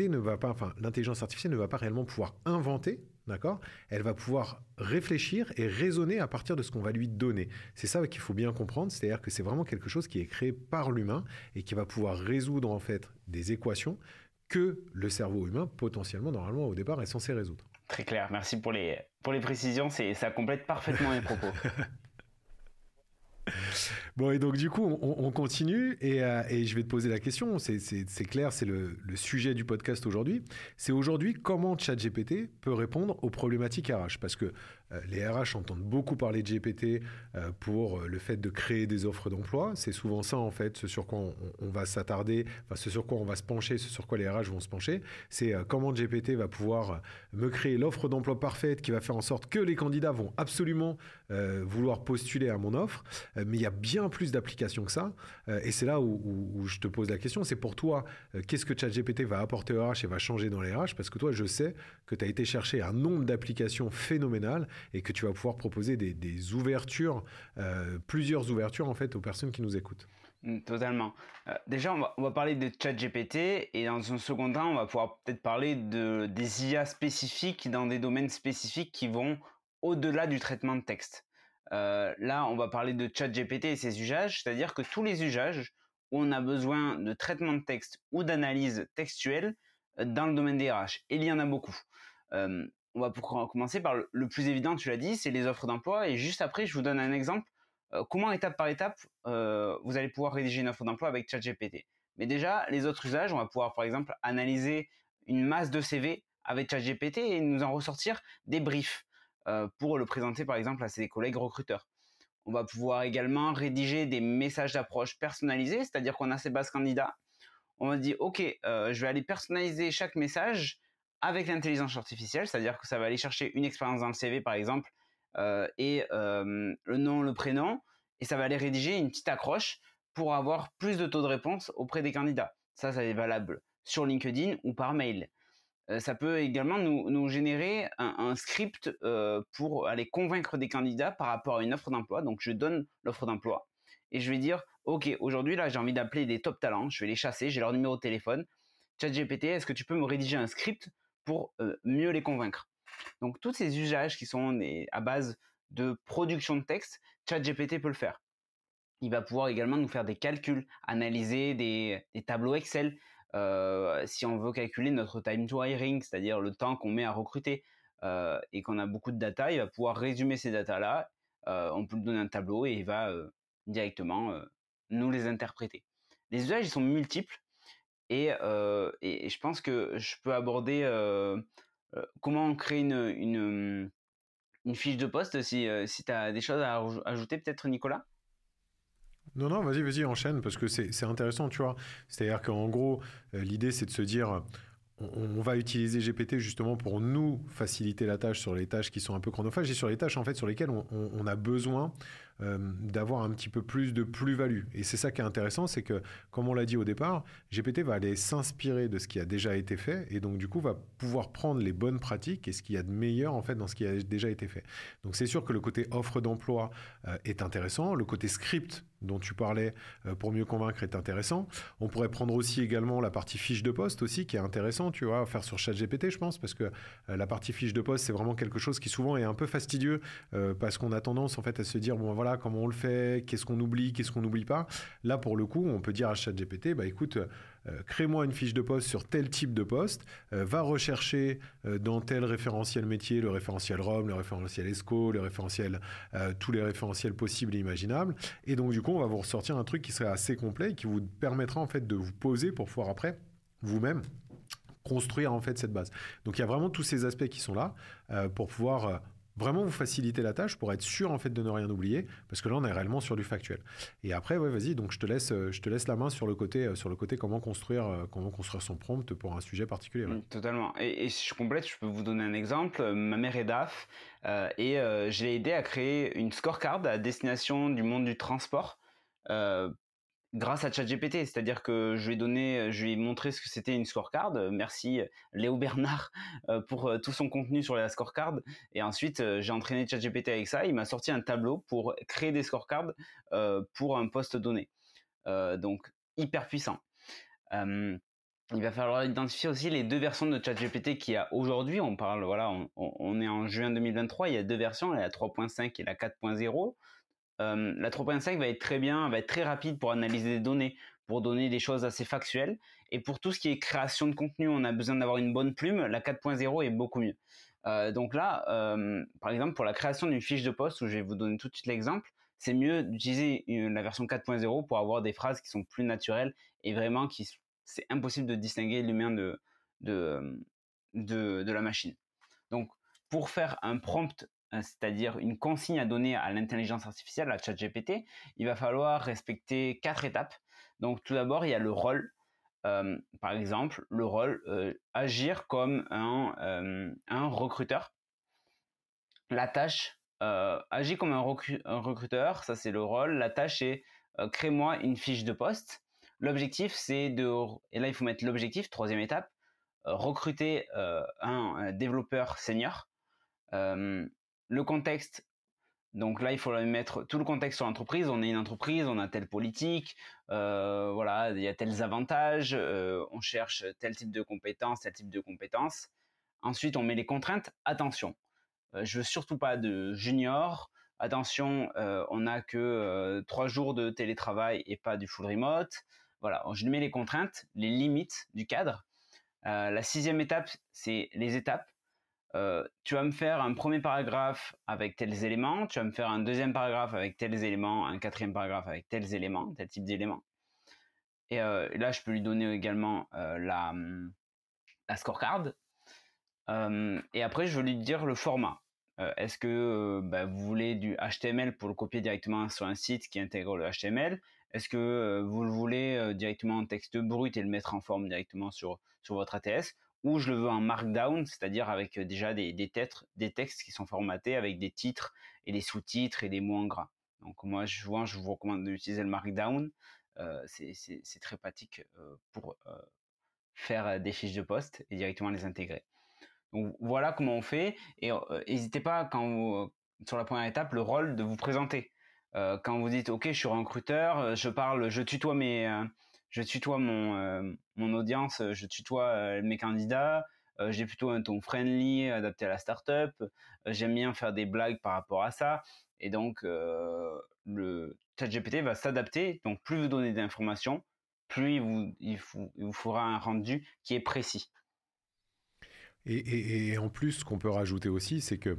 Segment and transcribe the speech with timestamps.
[0.08, 3.60] ne va pas, enfin l'intelligence artificielle ne va pas réellement pouvoir inventer, d'accord?
[3.90, 7.48] Elle va pouvoir réfléchir et raisonner à partir de ce qu'on va lui donner.
[7.74, 10.52] C'est ça qu'il faut bien comprendre, c'est-à-dire que c'est vraiment quelque chose qui est créé
[10.52, 11.24] par l'humain
[11.54, 13.98] et qui va pouvoir résoudre en fait des équations
[14.48, 17.64] que le cerveau humain potentiellement normalement au départ est censé résoudre.
[17.86, 21.48] Très clair, merci pour les, pour les précisions, ça complète parfaitement mes propos.
[24.18, 27.56] Bon, et donc du coup, on, continue euh, et, je vais te poser la question.
[27.60, 30.42] C'est clair, c'est le, sujet du podcast aujourd'hui.
[30.76, 34.18] C'est aujourd'hui comment ChatGPT peut répondre aux problématiques RH.
[34.20, 34.46] Parce que
[34.90, 37.00] euh, les RH entendent beaucoup parler de GPT
[37.36, 39.70] euh, pour le fait de créer des offres d'emploi.
[39.76, 41.20] C'est souvent ça, en fait, ce sur quoi
[41.60, 42.44] on, va s'attarder,
[42.74, 45.00] ce sur quoi on va se pencher, ce sur quoi les RH vont se pencher.
[45.28, 49.46] C'est comment GPT va pouvoir me créer l'offre d'emploi parfaite qui va faire en sorte
[49.46, 50.96] que les candidats vont absolument
[51.30, 53.04] vouloir postuler à mon offre.
[53.36, 55.12] mais il y a bien plus d'applications que ça.
[55.62, 57.44] et c'est là où, je te pose la question.
[57.44, 58.04] C'est pour toi,
[58.46, 61.18] qu'est-ce que ChatGPT va apporter aux RH et va changer dans les RH Parce que
[61.18, 61.74] toi, je sais
[62.06, 65.96] que tu as été chercher un nombre d'applications phénoménales et que tu vas pouvoir proposer
[65.96, 67.24] des, ouvertures,
[67.58, 70.08] euh, plusieurs ouvertures en fait aux personnes qui nous écoutent.
[70.42, 71.14] Mm, totalement.
[71.48, 75.18] Euh, déjà, on va, parler de ChatGPT et dans un second temps, on va pouvoir
[75.24, 79.38] peut-être parler de, des IA spécifiques dans des domaines spécifiques qui vont
[79.82, 81.27] au-delà du traitement de texte.
[81.72, 85.72] Euh, là, on va parler de ChatGPT et ses usages, c'est-à-dire que tous les usages
[86.10, 89.54] où on a besoin de traitement de texte ou d'analyse textuelle
[89.98, 91.00] dans le domaine des RH.
[91.10, 91.76] Et il y en a beaucoup
[92.98, 93.12] on va
[93.46, 96.08] commencer par le, plus évident, tu l'as dit, c'est les offres d'emploi.
[96.08, 97.48] Et juste après, je vous donne un exemple.
[97.94, 101.86] Euh, comment étape par étape, euh, vous allez pouvoir rédiger une offre d'emploi avec ChatGPT.
[102.16, 104.88] Mais déjà, les autres usages, on va pouvoir par exemple analyser
[105.26, 109.07] une masse de CV avec ChatGPT et nous en ressortir des briefs euh,
[109.78, 111.86] pour le présenter par exemple à ses collègues recruteurs.
[112.44, 117.14] On va pouvoir également rédiger des messages d'approche personnalisés, c'est-à-dire qu'on a ces bases candidats.
[117.78, 120.78] On va dire, OK, je vais aller personnaliser chaque message
[121.20, 124.54] avec l'intelligence artificielle, c'est-à-dire que ça va aller chercher une expérience dans le CV par
[124.54, 124.90] exemple
[125.36, 127.80] euh, et euh, le nom, le prénom,
[128.20, 129.80] et ça va aller rédiger une petite accroche
[130.14, 132.54] pour avoir plus de taux de réponse auprès des candidats.
[132.74, 135.28] Ça, ça est valable sur LinkedIn ou par mail.
[135.98, 138.90] Ça peut également nous, générer un, script
[139.54, 142.22] pour aller convaincre des candidats par rapport à une offre d'emploi.
[142.22, 143.66] Donc, je donne l'offre d'emploi
[144.10, 146.90] et je vais dire, OK, aujourd'hui, là, j'ai envie d'appeler des top talents.
[146.90, 148.44] Je vais les chasser, j'ai leur numéro de téléphone.
[149.00, 150.88] ChatGPT, est-ce que tu peux me rédiger un script
[151.24, 151.54] pour
[151.84, 152.68] mieux les convaincre?
[153.20, 154.58] Donc tous ces usages qui sont
[154.92, 155.36] à base
[155.70, 158.20] de production de texte, ChatGPT peut le faire.
[159.00, 162.98] Il va pouvoir également nous faire des calculs, analyser des, tableaux Excel.
[164.06, 167.64] Si on veut calculer notre time to hiring, c'est-à-dire le temps qu'on met à recruter,
[168.52, 171.10] et qu'on a beaucoup de data, il va pouvoir résumer ces datas-là.
[171.46, 173.12] on peut lui donner un tableau et il va
[173.66, 174.32] directement
[174.90, 175.84] nous les interpréter.
[176.30, 177.40] Les usages ils sont multiples.
[178.10, 178.30] Et,
[179.02, 180.84] et, je pense que je peux aborder
[182.20, 183.90] comment créer une, une,
[184.64, 188.06] une, fiche de poste si, si tu as des choses à ajouter peut-être Nicolas?
[189.36, 191.76] Non, non, vas-y, vas-y, enchaîne, parce que c'est intéressant, tu vois.
[192.08, 193.00] C'est-à-dire qu'en gros,
[193.32, 194.42] l'idée, c'est de se dire,
[195.00, 199.14] on, va utiliser GPT justement pour nous faciliter la tâche sur les tâches qui sont
[199.14, 201.84] un peu chronophages et sur les tâches, en fait, sur lesquelles on, on a besoin
[201.86, 204.62] euh, d'avoir un petit peu plus de plus-value.
[204.72, 207.80] Et c'est ça qui est intéressant, c'est que, comme on l'a dit au départ, GPT
[207.80, 210.74] va aller s'inspirer de ce qui a déjà été fait et donc du coup va
[210.98, 213.66] pouvoir prendre les bonnes pratiques et ce qu'il y a de meilleur en fait dans
[213.66, 214.62] ce qui a déjà été fait.
[215.04, 216.70] Donc c'est sûr que le côté offre d'emploi
[217.06, 219.74] euh, est intéressant, le côté script dont tu parlais
[220.06, 221.46] euh, pour mieux convaincre est intéressant.
[221.80, 225.04] On pourrait prendre aussi également la partie fiche de poste aussi qui est intéressant, tu
[225.04, 226.70] vois, à faire sur ChatGPT, je pense, parce que
[227.08, 230.00] la partie fiche de poste c'est vraiment quelque chose qui souvent est un peu fastidieux
[230.58, 233.24] parce qu'on a tendance en fait à se dire bon voilà comment on le fait,
[233.26, 234.66] qu'est-ce qu'on oublie, qu'est-ce qu'on n'oublie pas.
[235.04, 237.18] Là, pour le coup, on peut dire à ChatGPT, bah écoute,
[237.86, 242.86] crée-moi une fiche de poste sur tel type de poste, va rechercher dans tel référentiel
[242.86, 245.80] métier, le référentiel ROM, le référentiel ESCO, le référentiel,
[246.38, 248.14] tous les référentiels possibles et imaginables.
[248.46, 250.74] Et donc, du coup, on va vous ressortir un truc qui serait assez complet et
[250.74, 253.18] qui vous permettra en fait de vous poser pour pouvoir après
[253.62, 254.02] vous-même
[254.88, 255.90] construire en fait cette base.
[256.24, 257.74] Donc il y a vraiment tous ces aspects qui sont là
[258.10, 258.98] euh, pour pouvoir euh,
[259.38, 262.42] vraiment vous faciliter la tâche pour être sûr en fait de ne rien oublier parce
[262.42, 263.60] que là on est réellement sur du factuel.
[264.04, 266.34] Et après vas-y donc je te laisse euh, je te laisse la main sur le
[266.34, 270.06] côté sur le côté comment construire comment construire son prompt pour un sujet particulier.
[270.06, 270.74] Mmh, totalement.
[270.78, 272.92] Et, si je complète, je peux vous donner un exemple.
[272.92, 273.88] Ma mère est DAF
[274.24, 278.78] et je l'ai aidé à créer une scorecard à destination du monde du transport
[280.34, 283.48] grâce à ChatGPT, c'est-à-dire que je lui ai donné, je lui ai montré ce que
[283.48, 284.32] c'était une scorecard.
[284.50, 285.00] Merci
[285.32, 286.10] Léo Bernard
[286.48, 288.34] euh, pour euh, tout son contenu sur la scorecard.
[288.74, 290.64] Et ensuite, euh, j'ai entraîné ChatGPT avec ça.
[290.66, 292.92] Il m'a sorti un tableau pour créer des scorecards
[293.74, 294.68] pour un poste donné.
[295.26, 296.78] donc hyper puissant.
[297.52, 298.00] il
[298.50, 301.80] va falloir identifier aussi les deux versions de ChatGPT qu'il y a aujourd'hui.
[301.80, 304.28] On parle, voilà, on, est en juin 2023.
[304.28, 306.74] Il y a deux versions, la 3.5 et la 4.0
[307.38, 310.76] la 3.5 va être très bien, va être très rapide pour analyser des données,
[311.06, 312.58] pour donner des choses assez factuelles.
[312.90, 315.54] Et pour tout ce qui est création de contenu, on a besoin d'avoir une bonne
[315.54, 315.86] plume.
[315.86, 317.16] La 4.0 est beaucoup mieux.
[317.92, 318.44] donc là,
[319.20, 321.48] par exemple, pour la création d'une fiche de poste, où je vais vous donner tout
[321.48, 325.64] de suite l'exemple, c'est mieux d'utiliser la version 4.0 pour avoir des phrases qui sont
[325.64, 327.28] plus naturelles et vraiment qui
[327.64, 329.38] c'est impossible de distinguer l'humain de,
[329.82, 330.40] de,
[330.94, 331.94] de, de la machine.
[332.50, 332.70] Donc,
[333.10, 338.04] pour faire un prompt c'est-à-dire une consigne à donner à l'intelligence artificielle, à ChatGPT,
[338.36, 340.34] il va falloir respecter quatre étapes.
[340.80, 342.12] Donc tout d'abord, il y a le rôle.
[342.62, 344.42] par exemple, le rôle,
[344.94, 346.94] agir comme un,
[347.28, 347.92] recruteur.
[349.30, 353.14] La tâche, agir comme un, recruteur, ça c'est le rôle.
[353.18, 353.84] La tâche est
[354.32, 355.82] crée-moi une fiche de poste.
[356.20, 357.30] L'objectif, c'est de,
[357.72, 359.28] et là il faut mettre l'objectif, troisième étape,
[359.84, 360.66] recruter
[361.20, 362.88] un, développeur senior.
[364.48, 365.26] Le contexte,
[365.94, 368.08] donc là, il faut mettre tout le contexte sur l'entreprise.
[368.08, 369.96] On est une entreprise, on a telle politique,
[370.30, 374.92] euh, voilà, il y a tels avantages, euh, on cherche tel type de compétences, tel
[374.92, 375.88] type de compétences.
[376.42, 377.50] Ensuite, on met les contraintes.
[377.64, 378.14] Attention,
[378.74, 380.70] euh, je veux surtout pas de junior.
[381.00, 385.70] Attention, on n'a que trois jours de télétravail et pas du full remote.
[386.20, 388.84] Voilà, je mets les contraintes, les limites du cadre.
[389.44, 391.64] la sixième étape, c'est les étapes.
[392.34, 396.10] Euh, tu vas me faire un premier paragraphe avec tels éléments, tu vas me faire
[396.10, 400.22] un deuxième paragraphe avec tels éléments, un quatrième paragraphe avec tels éléments, tel type d'éléments.
[401.30, 403.74] Et euh, là, je peux lui donner également euh, la,
[404.96, 405.52] scorecard.
[406.48, 408.60] et après, je veux lui dire le format.
[409.16, 413.20] Est-ce que bah, vous voulez du HTML pour le copier directement sur un site qui
[413.20, 414.20] intègre le HTML
[414.52, 418.50] Est-ce que vous le voulez directement en texte brut et le mettre en forme directement
[418.50, 422.70] sur, sur votre ATS ou je le veux en markdown, c'est-à-dire avec déjà des, des,
[423.16, 425.12] des textes qui sont formatés avec des titres
[425.46, 426.90] et des sous-titres et des mots en gras.
[427.22, 429.70] Donc moi, je, je vous recommande d'utiliser le markdown.
[430.18, 431.82] Euh, c'est très pratique
[432.32, 432.56] pour
[433.54, 435.84] faire des fiches de poste et directement les intégrer.
[436.52, 437.76] Donc voilà comment on fait.
[438.00, 438.10] Et
[438.46, 439.70] n'hésitez pas quand
[440.06, 441.92] sur la première étape, le rôle de vous présenter.
[442.32, 445.66] quand vous dites OK, je suis recruteur, je parle, je tutoie mes
[446.30, 450.26] je tutoie mon, euh, mon audience, je tutoie euh, mes candidats,
[450.60, 453.12] euh, j'ai plutôt un ton friendly, adapté à la startup,
[453.66, 455.62] j'aime bien faire des blagues par rapport à ça,
[456.00, 460.84] et donc le ChatGPT va s'adapter, donc plus vous donnez d'informations,
[461.28, 462.18] plus il vous, il,
[462.56, 464.50] vous, fera un rendu qui est précis.
[466.06, 468.56] Et, et en plus, ce qu'on peut rajouter aussi, c'est que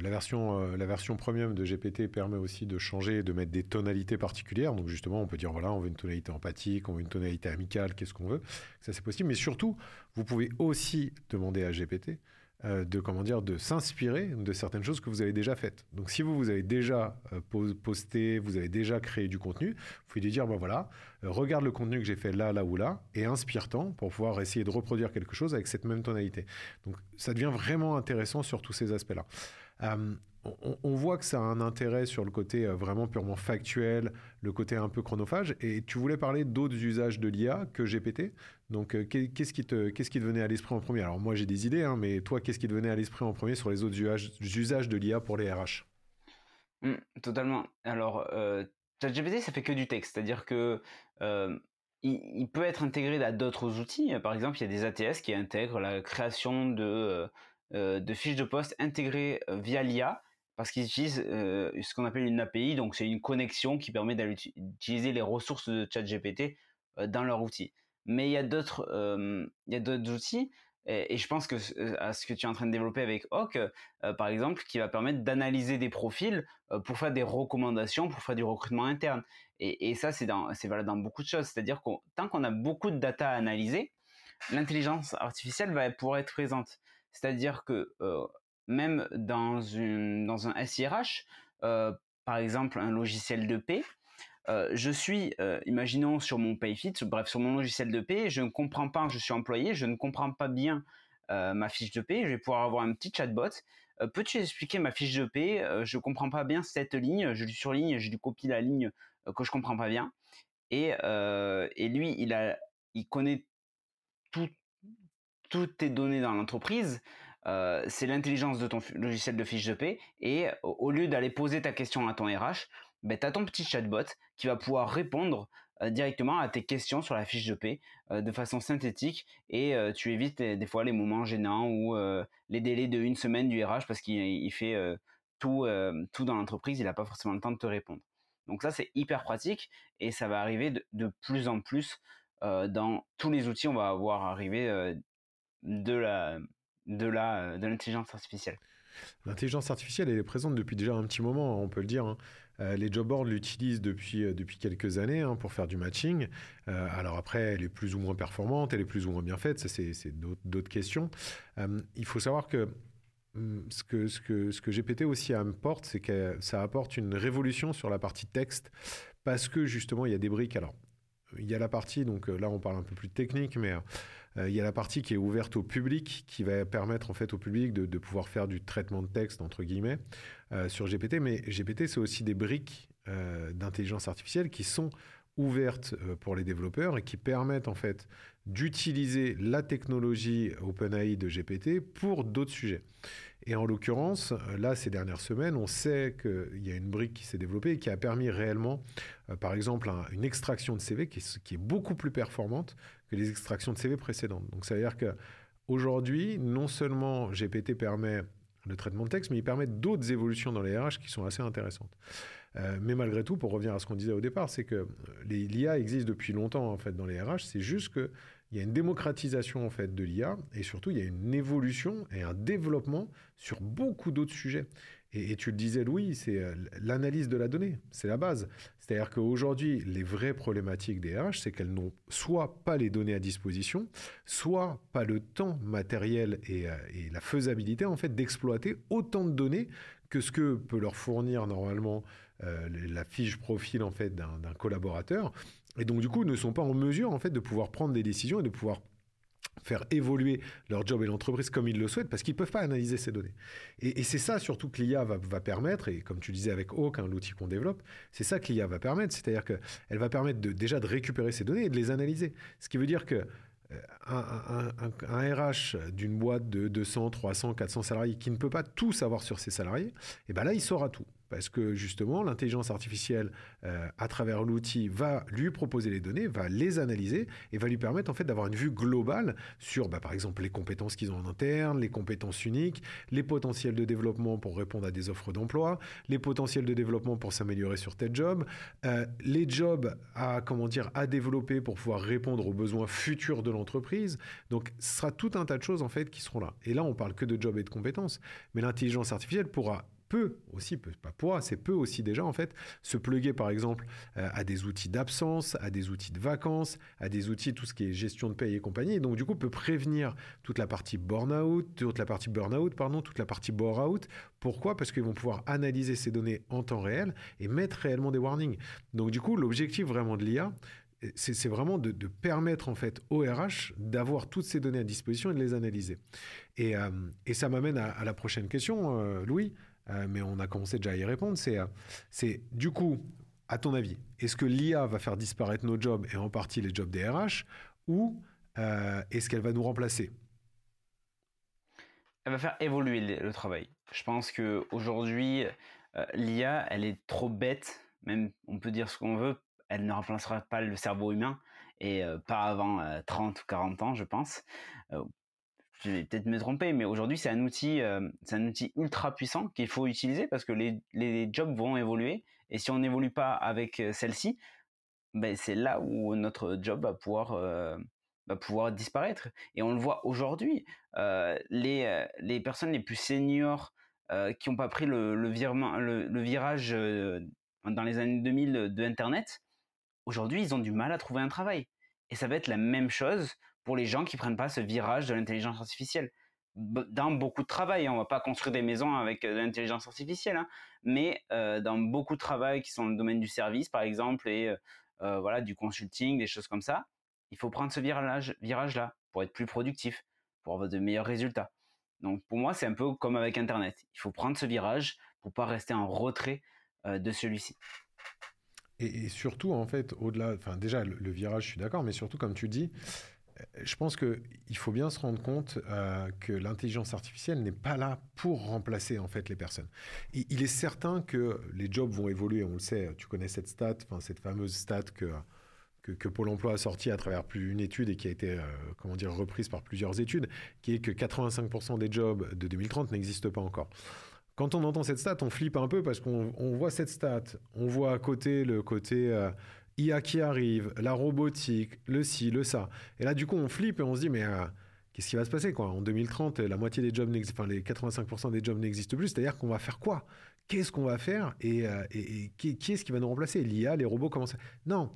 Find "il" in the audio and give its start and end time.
52.02-52.48, 54.58-54.60, 68.28-68.32, 69.66-69.72, 112.18-112.32, 112.94-113.06, 136.80-136.84, 161.94-162.04, 170.06-170.12, 171.38-171.46, 174.36-174.50, 209.38-209.44, 220.90-220.98, 270.54-270.60, 397.30-397.38, 403.94-404.00, 420.12-420.42